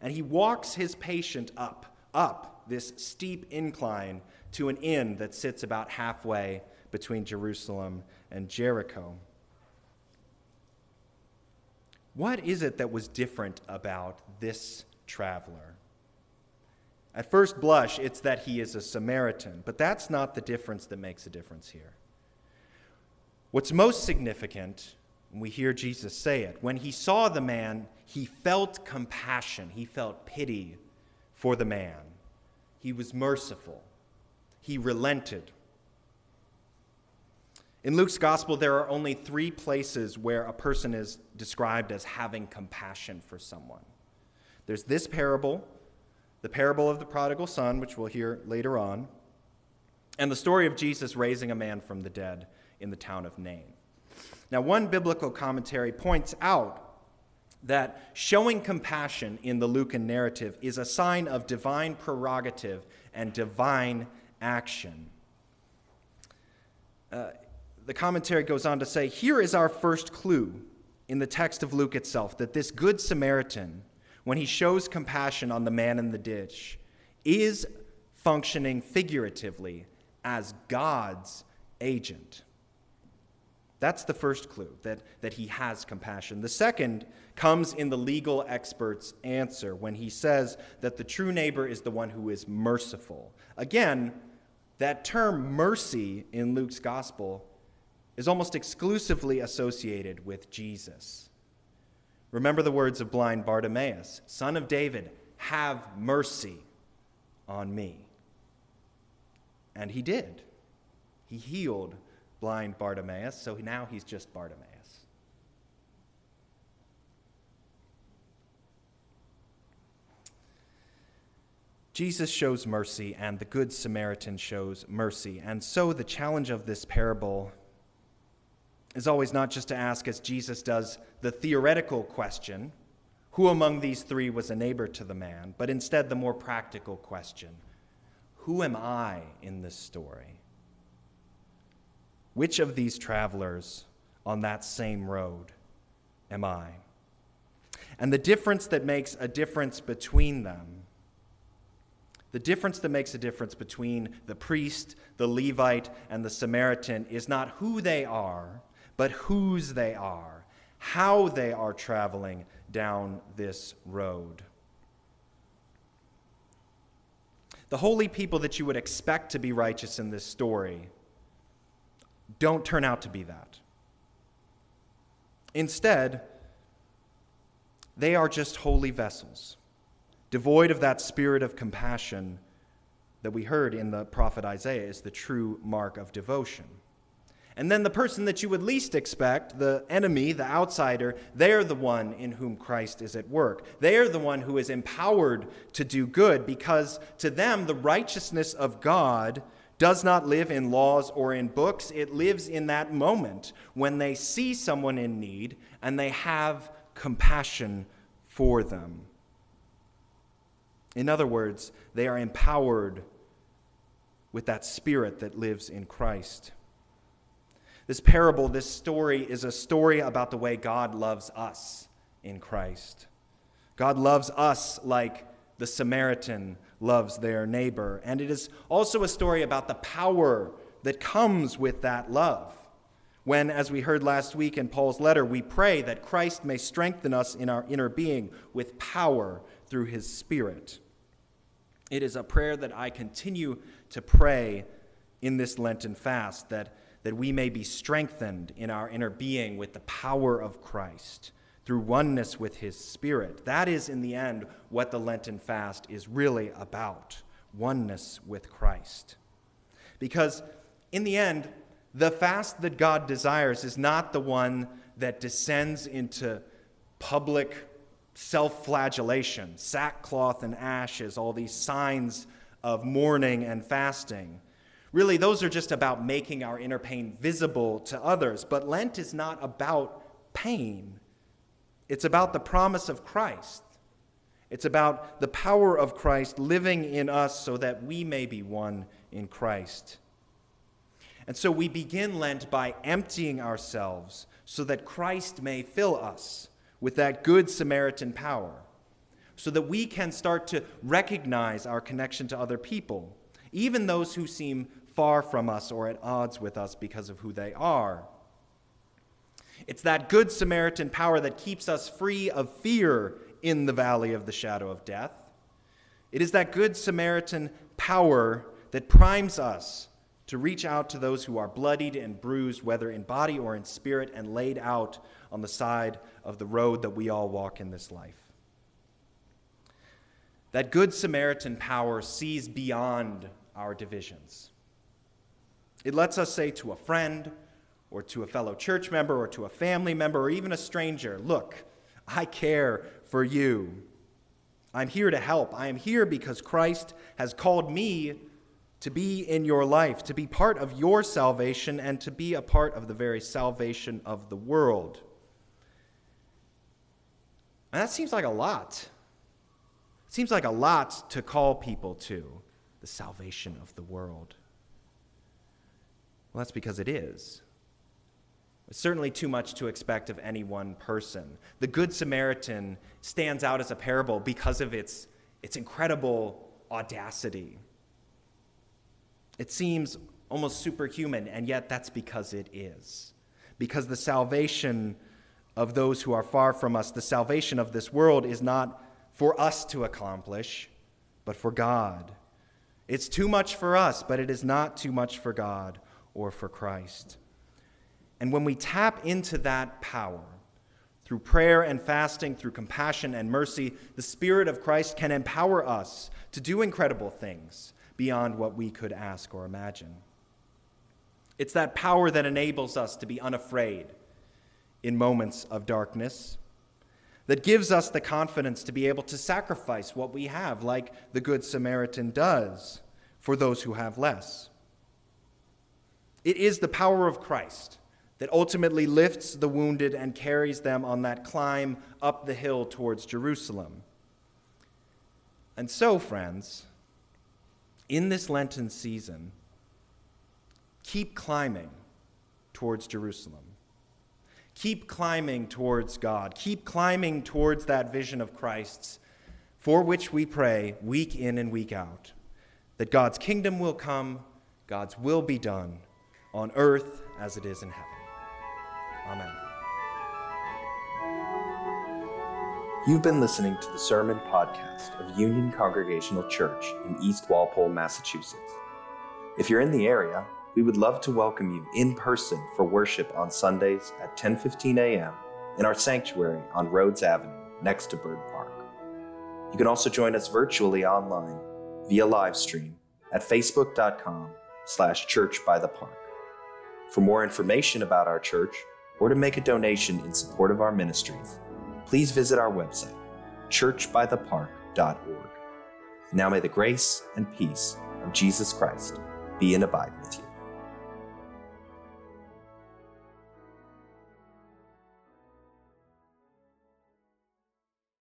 and 0.00 0.12
he 0.12 0.22
walks 0.22 0.74
his 0.74 0.94
patient 0.94 1.50
up, 1.56 1.96
up 2.14 2.62
this 2.68 2.92
steep 2.96 3.46
incline 3.50 4.22
to 4.52 4.68
an 4.68 4.76
inn 4.76 5.16
that 5.16 5.34
sits 5.34 5.64
about 5.64 5.90
halfway 5.90 6.62
between 6.92 7.24
Jerusalem 7.24 8.04
and 8.30 8.48
Jericho. 8.48 9.18
What 12.16 12.40
is 12.44 12.62
it 12.62 12.78
that 12.78 12.90
was 12.90 13.08
different 13.08 13.60
about 13.68 14.20
this 14.40 14.84
traveler? 15.06 15.74
At 17.14 17.30
first 17.30 17.60
blush, 17.60 17.98
it's 17.98 18.20
that 18.20 18.40
he 18.40 18.60
is 18.60 18.74
a 18.74 18.80
Samaritan, 18.80 19.62
but 19.64 19.78
that's 19.78 20.10
not 20.10 20.34
the 20.34 20.40
difference 20.40 20.86
that 20.86 20.98
makes 20.98 21.26
a 21.26 21.30
difference 21.30 21.68
here. 21.68 21.92
What's 23.52 23.72
most 23.72 24.04
significant 24.04 24.96
and 25.32 25.42
we 25.42 25.50
hear 25.50 25.74
Jesus 25.74 26.16
say 26.16 26.44
it. 26.44 26.56
When 26.62 26.78
he 26.78 26.90
saw 26.90 27.28
the 27.28 27.42
man, 27.42 27.88
he 28.04 28.24
felt 28.24 28.86
compassion, 28.86 29.70
he 29.74 29.84
felt 29.84 30.24
pity 30.24 30.76
for 31.34 31.56
the 31.56 31.64
man. 31.66 31.98
He 32.80 32.92
was 32.92 33.12
merciful, 33.12 33.82
he 34.60 34.78
relented. 34.78 35.50
In 37.86 37.94
Luke's 37.94 38.18
gospel, 38.18 38.56
there 38.56 38.74
are 38.74 38.88
only 38.88 39.14
three 39.14 39.52
places 39.52 40.18
where 40.18 40.42
a 40.42 40.52
person 40.52 40.92
is 40.92 41.18
described 41.36 41.92
as 41.92 42.02
having 42.02 42.48
compassion 42.48 43.22
for 43.24 43.38
someone. 43.38 43.84
There's 44.66 44.82
this 44.82 45.06
parable, 45.06 45.64
the 46.42 46.48
parable 46.48 46.90
of 46.90 46.98
the 46.98 47.04
prodigal 47.04 47.46
son, 47.46 47.78
which 47.78 47.96
we'll 47.96 48.08
hear 48.08 48.40
later 48.44 48.76
on, 48.76 49.06
and 50.18 50.32
the 50.32 50.34
story 50.34 50.66
of 50.66 50.74
Jesus 50.74 51.14
raising 51.14 51.52
a 51.52 51.54
man 51.54 51.80
from 51.80 52.02
the 52.02 52.10
dead 52.10 52.48
in 52.80 52.90
the 52.90 52.96
town 52.96 53.24
of 53.24 53.38
Nain. 53.38 53.72
Now, 54.50 54.62
one 54.62 54.88
biblical 54.88 55.30
commentary 55.30 55.92
points 55.92 56.34
out 56.40 56.96
that 57.62 58.10
showing 58.14 58.62
compassion 58.62 59.38
in 59.44 59.60
the 59.60 59.68
Lucan 59.68 60.08
narrative 60.08 60.58
is 60.60 60.76
a 60.76 60.84
sign 60.84 61.28
of 61.28 61.46
divine 61.46 61.94
prerogative 61.94 62.84
and 63.14 63.32
divine 63.32 64.08
action. 64.40 65.06
Uh, 67.12 67.28
the 67.86 67.94
commentary 67.94 68.42
goes 68.42 68.66
on 68.66 68.80
to 68.80 68.86
say 68.86 69.08
here 69.08 69.40
is 69.40 69.54
our 69.54 69.68
first 69.68 70.12
clue 70.12 70.60
in 71.08 71.20
the 71.20 71.26
text 71.26 71.62
of 71.62 71.72
Luke 71.72 71.94
itself 71.94 72.36
that 72.38 72.52
this 72.52 72.72
Good 72.72 73.00
Samaritan, 73.00 73.82
when 74.24 74.36
he 74.36 74.44
shows 74.44 74.88
compassion 74.88 75.52
on 75.52 75.64
the 75.64 75.70
man 75.70 75.98
in 76.00 76.10
the 76.10 76.18
ditch, 76.18 76.78
is 77.24 77.66
functioning 78.12 78.82
figuratively 78.82 79.86
as 80.24 80.52
God's 80.66 81.44
agent. 81.80 82.42
That's 83.78 84.04
the 84.04 84.14
first 84.14 84.48
clue, 84.48 84.74
that, 84.82 85.00
that 85.20 85.34
he 85.34 85.46
has 85.46 85.84
compassion. 85.84 86.40
The 86.40 86.48
second 86.48 87.06
comes 87.36 87.74
in 87.74 87.90
the 87.90 87.98
legal 87.98 88.44
expert's 88.48 89.14
answer 89.22 89.76
when 89.76 89.94
he 89.94 90.08
says 90.08 90.56
that 90.80 90.96
the 90.96 91.04
true 91.04 91.30
neighbor 91.30 91.68
is 91.68 91.82
the 91.82 91.90
one 91.90 92.10
who 92.10 92.30
is 92.30 92.48
merciful. 92.48 93.32
Again, 93.56 94.12
that 94.78 95.04
term 95.04 95.52
mercy 95.52 96.24
in 96.32 96.54
Luke's 96.54 96.80
gospel 96.80 97.46
is 98.16 98.28
almost 98.28 98.54
exclusively 98.54 99.40
associated 99.40 100.24
with 100.24 100.50
Jesus. 100.50 101.28
Remember 102.30 102.62
the 102.62 102.72
words 102.72 103.00
of 103.00 103.10
blind 103.10 103.44
Bartimaeus 103.44 104.22
Son 104.26 104.56
of 104.56 104.68
David, 104.68 105.10
have 105.36 105.86
mercy 105.98 106.58
on 107.48 107.74
me. 107.74 108.06
And 109.74 109.90
he 109.90 110.02
did. 110.02 110.42
He 111.26 111.36
healed 111.36 111.94
blind 112.40 112.78
Bartimaeus, 112.78 113.34
so 113.34 113.54
now 113.56 113.86
he's 113.90 114.04
just 114.04 114.32
Bartimaeus. 114.32 114.66
Jesus 121.92 122.28
shows 122.28 122.66
mercy, 122.66 123.14
and 123.18 123.38
the 123.38 123.46
Good 123.46 123.72
Samaritan 123.72 124.36
shows 124.36 124.84
mercy. 124.86 125.42
And 125.44 125.64
so 125.64 125.92
the 125.94 126.04
challenge 126.04 126.50
of 126.50 126.66
this 126.66 126.84
parable 126.84 127.52
is 128.96 129.06
always 129.06 129.32
not 129.32 129.50
just 129.50 129.68
to 129.68 129.76
ask, 129.76 130.08
as 130.08 130.18
Jesus 130.18 130.62
does, 130.62 130.98
the 131.20 131.30
theoretical 131.30 132.02
question 132.02 132.72
who 133.32 133.48
among 133.48 133.80
these 133.80 134.02
three 134.02 134.30
was 134.30 134.50
a 134.50 134.56
neighbor 134.56 134.88
to 134.88 135.04
the 135.04 135.14
man, 135.14 135.54
but 135.58 135.68
instead 135.68 136.08
the 136.08 136.14
more 136.16 136.32
practical 136.32 136.96
question 136.96 137.50
who 138.36 138.62
am 138.62 138.76
I 138.76 139.22
in 139.42 139.60
this 139.60 139.74
story? 139.74 140.38
Which 142.34 142.60
of 142.60 142.76
these 142.76 142.96
travelers 142.96 143.84
on 144.24 144.42
that 144.42 144.64
same 144.64 145.10
road 145.10 145.52
am 146.30 146.44
I? 146.44 146.68
And 147.98 148.12
the 148.12 148.18
difference 148.18 148.68
that 148.68 148.84
makes 148.84 149.16
a 149.18 149.26
difference 149.26 149.80
between 149.80 150.44
them, 150.44 150.84
the 152.30 152.38
difference 152.38 152.78
that 152.78 152.90
makes 152.90 153.14
a 153.14 153.18
difference 153.18 153.54
between 153.54 154.10
the 154.26 154.34
priest, 154.36 154.94
the 155.16 155.26
Levite, 155.26 155.90
and 156.08 156.24
the 156.24 156.30
Samaritan 156.30 157.04
is 157.10 157.28
not 157.28 157.50
who 157.58 157.80
they 157.80 158.04
are, 158.04 158.62
but 158.96 159.10
whose 159.12 159.74
they 159.74 159.94
are, 159.94 160.44
how 160.78 161.28
they 161.28 161.52
are 161.52 161.72
traveling 161.72 162.46
down 162.70 163.20
this 163.36 163.74
road. 163.84 164.42
The 167.68 167.78
holy 167.78 168.08
people 168.08 168.38
that 168.40 168.58
you 168.58 168.66
would 168.66 168.76
expect 168.76 169.32
to 169.32 169.38
be 169.38 169.52
righteous 169.52 169.98
in 169.98 170.10
this 170.10 170.24
story 170.24 170.88
don't 172.38 172.64
turn 172.64 172.84
out 172.84 173.02
to 173.02 173.08
be 173.08 173.22
that. 173.24 173.58
Instead, 175.54 176.20
they 177.96 178.14
are 178.14 178.28
just 178.28 178.56
holy 178.56 178.90
vessels, 178.90 179.56
devoid 180.30 180.70
of 180.70 180.80
that 180.80 181.00
spirit 181.00 181.42
of 181.42 181.56
compassion 181.56 182.38
that 183.22 183.30
we 183.30 183.42
heard 183.42 183.74
in 183.74 183.90
the 183.90 184.04
prophet 184.04 184.44
Isaiah 184.44 184.86
is 184.86 185.00
the 185.00 185.10
true 185.10 185.58
mark 185.64 185.96
of 185.96 186.12
devotion. 186.12 186.66
And 187.58 187.72
then 187.72 187.82
the 187.82 187.90
person 187.90 188.26
that 188.26 188.42
you 188.42 188.50
would 188.50 188.62
least 188.62 188.94
expect, 188.94 189.58
the 189.58 189.82
enemy, 189.88 190.32
the 190.32 190.44
outsider, 190.44 191.16
they're 191.34 191.64
the 191.64 191.74
one 191.74 192.12
in 192.12 192.32
whom 192.32 192.56
Christ 192.56 193.00
is 193.00 193.16
at 193.16 193.30
work. 193.30 193.64
They're 193.80 194.10
the 194.10 194.18
one 194.18 194.42
who 194.42 194.58
is 194.58 194.68
empowered 194.68 195.46
to 195.72 195.82
do 195.82 196.06
good 196.06 196.44
because 196.44 197.00
to 197.18 197.30
them, 197.30 197.64
the 197.64 197.74
righteousness 197.74 198.52
of 198.52 198.82
God 198.82 199.42
does 199.78 200.04
not 200.04 200.26
live 200.26 200.50
in 200.50 200.70
laws 200.70 201.10
or 201.10 201.32
in 201.32 201.48
books. 201.48 201.90
It 201.94 202.12
lives 202.12 202.46
in 202.46 202.66
that 202.66 202.92
moment 202.92 203.54
when 203.72 203.96
they 203.96 204.14
see 204.14 204.52
someone 204.52 204.98
in 204.98 205.18
need 205.18 205.56
and 205.80 205.98
they 205.98 206.10
have 206.10 206.70
compassion 206.94 207.86
for 208.26 208.62
them. 208.62 209.02
In 210.94 211.08
other 211.08 211.26
words, 211.26 211.72
they 211.94 212.06
are 212.06 212.18
empowered 212.18 213.02
with 214.32 214.44
that 214.46 214.64
spirit 214.64 215.20
that 215.20 215.38
lives 215.38 215.70
in 215.70 215.86
Christ. 215.86 216.52
This 217.86 218.00
parable, 218.00 218.48
this 218.48 218.68
story, 218.68 219.22
is 219.22 219.44
a 219.44 219.52
story 219.52 220.00
about 220.00 220.30
the 220.30 220.36
way 220.36 220.56
God 220.56 220.94
loves 220.94 221.30
us 221.36 221.88
in 222.24 222.40
Christ. 222.40 223.06
God 223.76 223.96
loves 223.96 224.30
us 224.36 224.80
like 224.82 225.26
the 225.58 225.66
Samaritan 225.66 226.56
loves 226.80 227.18
their 227.18 227.46
neighbor. 227.46 228.00
And 228.04 228.20
it 228.20 228.30
is 228.30 228.48
also 228.68 229.02
a 229.02 229.08
story 229.08 229.42
about 229.42 229.68
the 229.68 229.74
power 229.74 230.50
that 230.82 231.00
comes 231.00 231.58
with 231.58 231.82
that 231.82 232.10
love. 232.10 232.52
When, 233.24 233.50
as 233.50 233.70
we 233.70 233.80
heard 233.80 234.02
last 234.02 234.36
week 234.36 234.56
in 234.56 234.68
Paul's 234.68 235.00
letter, 235.00 235.24
we 235.24 235.42
pray 235.42 235.82
that 235.82 236.02
Christ 236.02 236.44
may 236.44 236.56
strengthen 236.56 237.12
us 237.12 237.34
in 237.34 237.48
our 237.48 237.64
inner 237.68 237.88
being 237.88 238.30
with 238.52 238.78
power 238.78 239.42
through 239.66 239.86
his 239.86 240.12
Spirit. 240.12 240.78
It 241.90 242.02
is 242.02 242.16
a 242.16 242.22
prayer 242.22 242.56
that 242.56 242.76
I 242.76 242.90
continue 242.90 243.58
to 243.90 244.02
pray 244.02 244.64
in 245.22 245.36
this 245.36 245.58
Lenten 245.58 245.94
fast, 245.94 246.50
that 246.50 246.76
that 247.06 247.16
we 247.16 247.30
may 247.30 247.48
be 247.48 247.62
strengthened 247.62 248.52
in 248.56 248.68
our 248.68 248.88
inner 248.88 249.08
being 249.08 249.56
with 249.56 249.72
the 249.72 249.78
power 249.78 250.40
of 250.40 250.60
Christ 250.60 251.30
through 251.64 251.78
oneness 251.78 252.40
with 252.40 252.56
his 252.56 252.76
Spirit. 252.76 253.44
That 253.44 253.68
is, 253.68 253.88
in 253.88 254.02
the 254.02 254.16
end, 254.16 254.44
what 254.70 254.90
the 254.90 254.98
Lenten 254.98 255.38
fast 255.38 255.86
is 255.88 256.08
really 256.08 256.50
about 256.56 257.22
oneness 257.56 258.18
with 258.26 258.50
Christ. 258.50 259.14
Because 260.00 260.42
in 260.90 261.04
the 261.04 261.16
end, 261.16 261.48
the 261.94 262.10
fast 262.10 262.60
that 262.62 262.76
God 262.76 263.06
desires 263.06 263.62
is 263.62 263.78
not 263.78 264.12
the 264.12 264.18
one 264.18 264.66
that 264.96 265.20
descends 265.20 265.86
into 265.86 266.42
public 266.98 267.68
self 268.14 268.64
flagellation, 268.64 269.56
sackcloth 269.56 270.42
and 270.42 270.56
ashes, 270.56 271.16
all 271.16 271.32
these 271.32 271.54
signs 271.54 272.26
of 272.64 272.84
mourning 272.84 273.44
and 273.44 273.64
fasting. 273.64 274.40
Really, 274.92 275.16
those 275.16 275.42
are 275.42 275.48
just 275.48 275.72
about 275.72 276.04
making 276.04 276.42
our 276.42 276.58
inner 276.58 276.78
pain 276.78 277.16
visible 277.20 277.80
to 277.80 278.02
others. 278.02 278.44
But 278.44 278.68
Lent 278.68 278.98
is 278.98 279.12
not 279.12 279.38
about 279.42 280.32
pain, 280.32 281.00
it's 281.88 282.04
about 282.04 282.32
the 282.32 282.40
promise 282.40 282.88
of 282.88 283.04
Christ. 283.04 283.62
It's 284.48 284.64
about 284.64 285.20
the 285.20 285.28
power 285.28 285.76
of 285.76 285.96
Christ 285.96 286.38
living 286.38 286.84
in 286.84 287.08
us 287.08 287.40
so 287.44 287.56
that 287.56 287.82
we 287.82 288.04
may 288.04 288.26
be 288.26 288.42
one 288.42 288.86
in 289.10 289.26
Christ. 289.26 289.98
And 291.26 291.36
so 291.36 291.50
we 291.50 291.68
begin 291.68 292.20
Lent 292.20 292.48
by 292.50 292.74
emptying 292.84 293.40
ourselves 293.40 294.26
so 294.44 294.62
that 294.64 294.84
Christ 294.84 295.42
may 295.42 295.62
fill 295.62 295.96
us 295.96 296.48
with 296.80 296.94
that 296.96 297.24
good 297.24 297.50
Samaritan 297.50 298.12
power, 298.12 298.62
so 299.34 299.50
that 299.50 299.62
we 299.62 299.86
can 299.86 300.12
start 300.12 300.46
to 300.48 300.62
recognize 300.82 301.66
our 301.66 301.80
connection 301.80 302.28
to 302.28 302.38
other 302.38 302.58
people 302.58 303.16
even 303.52 303.86
those 303.86 304.14
who 304.14 304.26
seem 304.26 304.68
far 304.94 305.22
from 305.22 305.48
us 305.48 305.70
or 305.70 305.88
at 305.88 305.98
odds 306.02 306.40
with 306.40 306.56
us 306.56 306.74
because 306.74 307.10
of 307.10 307.20
who 307.20 307.32
they 307.32 307.52
are. 307.54 308.04
It's 309.66 309.82
that 309.82 310.08
good 310.08 310.30
Samaritan 310.30 310.90
power 310.90 311.20
that 311.20 311.38
keeps 311.38 311.68
us 311.68 311.88
free 311.88 312.30
of 312.30 312.54
fear 312.58 313.18
in 313.42 313.66
the 313.66 313.72
valley 313.72 314.12
of 314.12 314.26
the 314.26 314.32
shadow 314.32 314.70
of 314.70 314.84
death. 314.84 315.12
It 316.12 316.22
is 316.22 316.32
that 316.32 316.52
good 316.52 316.76
Samaritan 316.76 317.50
power 317.76 318.46
that 318.70 318.88
primes 318.88 319.38
us 319.38 319.88
to 320.26 320.38
reach 320.38 320.64
out 320.64 320.90
to 320.90 320.98
those 320.98 321.24
who 321.24 321.38
are 321.38 321.48
bloodied 321.48 321.94
and 321.94 322.20
bruised, 322.20 322.62
whether 322.62 322.90
in 322.90 323.02
body 323.02 323.38
or 323.38 323.54
in 323.54 323.64
spirit, 323.64 324.12
and 324.14 324.34
laid 324.34 324.58
out 324.58 324.98
on 325.30 325.40
the 325.40 325.48
side 325.48 325.98
of 326.24 326.38
the 326.38 326.46
road 326.46 326.82
that 326.82 326.90
we 326.90 327.08
all 327.08 327.28
walk 327.28 327.60
in 327.60 327.70
this 327.70 327.92
life. 327.92 328.25
That 330.56 330.70
good 330.70 330.94
Samaritan 330.94 331.56
power 331.56 332.00
sees 332.00 332.48
beyond 332.48 333.28
our 333.54 333.74
divisions. 333.74 334.52
It 335.84 335.92
lets 335.92 336.16
us 336.16 336.32
say 336.32 336.50
to 336.52 336.72
a 336.72 336.76
friend, 336.76 337.30
or 337.90 338.02
to 338.04 338.22
a 338.22 338.26
fellow 338.26 338.54
church 338.54 338.90
member, 338.90 339.20
or 339.20 339.28
to 339.28 339.44
a 339.44 339.50
family 339.50 339.92
member, 339.92 340.18
or 340.18 340.30
even 340.30 340.52
a 340.52 340.56
stranger, 340.56 341.18
Look, 341.18 341.62
I 342.08 342.24
care 342.24 342.86
for 343.04 343.22
you. 343.22 343.82
I'm 344.72 344.88
here 344.88 345.10
to 345.10 345.18
help. 345.18 345.52
I 345.52 345.68
am 345.68 345.76
here 345.76 346.06
because 346.06 346.40
Christ 346.40 346.94
has 347.16 347.34
called 347.34 347.70
me 347.70 348.14
to 348.80 348.88
be 348.90 349.28
in 349.28 349.44
your 349.44 349.66
life, 349.66 350.04
to 350.04 350.14
be 350.14 350.26
part 350.26 350.56
of 350.56 350.72
your 350.72 351.02
salvation, 351.02 351.78
and 351.78 352.00
to 352.00 352.10
be 352.10 352.32
a 352.32 352.40
part 352.40 352.74
of 352.74 352.88
the 352.88 352.94
very 352.94 353.20
salvation 353.20 354.00
of 354.06 354.30
the 354.30 354.36
world. 354.36 355.02
And 357.74 357.82
that 357.82 357.90
seems 357.90 358.10
like 358.10 358.24
a 358.24 358.30
lot. 358.30 358.88
Seems 360.16 360.30
like 360.30 360.46
a 360.46 360.50
lot 360.50 361.10
to 361.10 361.20
call 361.20 361.54
people 361.54 361.94
to 361.96 362.40
the 362.80 362.86
salvation 362.86 363.58
of 363.60 363.74
the 363.74 363.82
world? 363.82 364.34
Well, 366.32 366.38
that's 366.38 366.52
because 366.52 366.78
it 366.78 366.88
is. 366.88 367.42
It's 368.66 368.78
certainly 368.78 369.10
too 369.10 369.28
much 369.28 369.52
to 369.56 369.66
expect 369.66 370.08
of 370.08 370.18
any 370.20 370.42
one 370.42 370.74
person. 370.76 371.36
The 371.60 371.66
Good 371.66 371.92
Samaritan 371.92 372.78
stands 373.02 373.44
out 373.44 373.60
as 373.60 373.70
a 373.70 373.76
parable 373.76 374.18
because 374.18 374.62
of 374.62 374.72
its, 374.72 375.06
its 375.42 375.54
incredible 375.54 376.48
audacity. 376.70 377.58
It 379.38 379.52
seems 379.52 379.98
almost 380.30 380.60
superhuman, 380.60 381.28
and 381.28 381.46
yet 381.46 381.68
that's 381.68 381.90
because 381.90 382.32
it 382.32 382.48
is. 382.54 383.12
Because 383.58 383.86
the 383.86 383.96
salvation 383.96 384.96
of 385.56 385.74
those 385.74 386.00
who 386.00 386.14
are 386.14 386.22
far 386.22 386.54
from 386.54 386.74
us, 386.74 386.90
the 386.90 387.02
salvation 387.02 387.58
of 387.58 387.72
this 387.72 387.92
world, 387.92 388.24
is 388.24 388.40
not 388.40 388.82
for 389.16 389.38
us 389.40 389.64
to 389.64 389.84
accomplish, 389.84 390.68
but 391.24 391.34
for 391.34 391.50
God. 391.50 392.12
It's 392.86 393.08
too 393.08 393.26
much 393.26 393.56
for 393.56 393.76
us, 393.76 394.02
but 394.02 394.20
it 394.20 394.30
is 394.30 394.44
not 394.44 394.76
too 394.76 394.92
much 394.92 395.18
for 395.18 395.32
God 395.32 395.80
or 396.14 396.30
for 396.30 396.48
Christ. 396.48 397.16
And 398.20 398.30
when 398.30 398.44
we 398.44 398.54
tap 398.54 399.04
into 399.04 399.38
that 399.38 399.80
power, 399.80 400.22
through 401.04 401.20
prayer 401.20 401.62
and 401.62 401.80
fasting, 401.80 402.36
through 402.36 402.50
compassion 402.50 403.14
and 403.14 403.30
mercy, 403.30 403.72
the 403.94 404.02
Spirit 404.02 404.48
of 404.48 404.60
Christ 404.60 404.96
can 404.96 405.12
empower 405.12 405.66
us 405.66 406.10
to 406.32 406.40
do 406.40 406.62
incredible 406.62 407.10
things 407.10 407.72
beyond 407.96 408.36
what 408.36 408.56
we 408.56 408.70
could 408.70 408.92
ask 408.92 409.34
or 409.34 409.44
imagine. 409.44 409.94
It's 411.38 411.54
that 411.54 411.74
power 411.74 412.10
that 412.10 412.26
enables 412.26 412.76
us 412.76 412.96
to 412.96 413.06
be 413.06 413.20
unafraid 413.20 413.86
in 414.82 414.96
moments 414.96 415.44
of 415.44 415.64
darkness 415.64 416.38
that 417.26 417.42
gives 417.42 417.72
us 417.72 417.90
the 417.90 418.00
confidence 418.00 418.62
to 418.64 418.72
be 418.72 418.86
able 418.86 419.02
to 419.04 419.18
sacrifice 419.18 419.96
what 419.96 420.12
we 420.12 420.26
have, 420.26 420.62
like 420.62 420.92
the 421.12 421.20
Good 421.20 421.44
Samaritan 421.44 422.10
does 422.10 422.80
for 423.18 423.34
those 423.34 423.62
who 423.62 423.74
have 423.74 423.98
less. 423.98 424.48
It 426.24 426.36
is 426.36 426.58
the 426.58 426.68
power 426.68 427.06
of 427.06 427.20
Christ 427.20 427.78
that 428.18 428.32
ultimately 428.32 428.86
lifts 428.86 429.34
the 429.34 429.48
wounded 429.48 429.94
and 429.94 430.14
carries 430.14 430.60
them 430.60 430.84
on 430.84 431.02
that 431.02 431.24
climb 431.24 431.76
up 432.00 432.26
the 432.26 432.34
hill 432.34 432.64
towards 432.64 433.04
Jerusalem. 433.04 433.82
And 435.56 435.70
so, 435.70 435.98
friends, 435.98 436.64
in 437.88 438.08
this 438.08 438.30
Lenten 438.30 438.70
season, 438.70 439.32
keep 440.82 441.14
climbing 441.14 441.70
towards 442.52 442.86
Jerusalem. 442.86 443.45
Keep 444.56 444.88
climbing 444.88 445.48
towards 445.48 445.98
God. 445.98 446.34
Keep 446.34 446.64
climbing 446.64 447.22
towards 447.22 447.66
that 447.66 447.92
vision 447.92 448.22
of 448.22 448.34
Christ's 448.34 448.98
for 449.58 449.82
which 449.82 450.14
we 450.14 450.24
pray 450.24 450.74
week 450.82 451.14
in 451.14 451.36
and 451.36 451.50
week 451.52 451.72
out 451.72 452.12
that 452.78 452.90
God's 452.90 453.18
kingdom 453.18 453.58
will 453.58 453.74
come, 453.74 454.20
God's 454.66 454.98
will 454.98 455.20
be 455.20 455.38
done 455.38 455.78
on 456.32 456.50
earth 456.56 457.02
as 457.20 457.36
it 457.36 457.44
is 457.44 457.62
in 457.62 457.70
heaven. 457.70 457.90
Amen. 459.08 459.32
You've 462.86 463.02
been 463.02 463.20
listening 463.20 463.56
to 463.60 463.72
the 463.72 463.78
Sermon 463.78 464.18
Podcast 464.30 464.98
of 465.00 465.18
Union 465.18 465.52
Congregational 465.52 466.26
Church 466.28 466.64
in 466.86 466.96
East 467.02 467.28
Walpole, 467.28 467.68
Massachusetts. 467.68 468.52
If 469.38 469.50
you're 469.50 469.60
in 469.60 469.70
the 469.70 469.86
area, 469.86 470.24
we 470.56 470.62
would 470.62 470.78
love 470.78 471.02
to 471.02 471.12
welcome 471.12 471.52
you 471.52 471.66
in 471.74 471.94
person 471.94 472.42
for 472.56 472.64
worship 472.64 473.12
on 473.14 473.30
Sundays 473.30 473.92
at 474.02 474.16
10:15 474.16 474.78
a.m. 474.78 475.12
in 475.58 475.66
our 475.66 475.74
sanctuary 475.74 476.42
on 476.54 476.70
Rhodes 476.70 477.02
Avenue 477.02 477.30
next 477.62 477.90
to 477.90 477.96
Bird 477.96 478.18
Park. 478.32 478.52
You 479.52 479.58
can 479.58 479.66
also 479.66 479.90
join 479.90 480.16
us 480.16 480.28
virtually 480.28 480.84
online 480.84 481.38
via 481.88 482.06
live 482.06 482.36
stream 482.36 482.74
at 483.12 483.22
facebook.com 483.22 484.30
slash. 484.64 485.06
For 486.90 487.00
more 487.00 487.22
information 487.22 487.82
about 487.82 488.08
our 488.08 488.18
church 488.18 488.56
or 488.98 489.10
to 489.10 489.14
make 489.14 489.36
a 489.36 489.42
donation 489.42 490.00
in 490.00 490.14
support 490.14 490.50
of 490.50 490.60
our 490.62 490.72
ministries, 490.72 491.38
please 491.84 492.10
visit 492.12 492.38
our 492.38 492.50
website, 492.50 492.96
churchbythepark.org. 493.50 495.30
Now 496.12 496.30
may 496.30 496.40
the 496.40 496.48
grace 496.48 497.02
and 497.16 497.32
peace 497.36 497.76
of 498.02 498.12
Jesus 498.12 498.52
Christ 498.52 498.98
be 499.38 499.54
and 499.54 499.64
abide 499.64 499.92
with 500.00 500.18
you. 500.18 500.25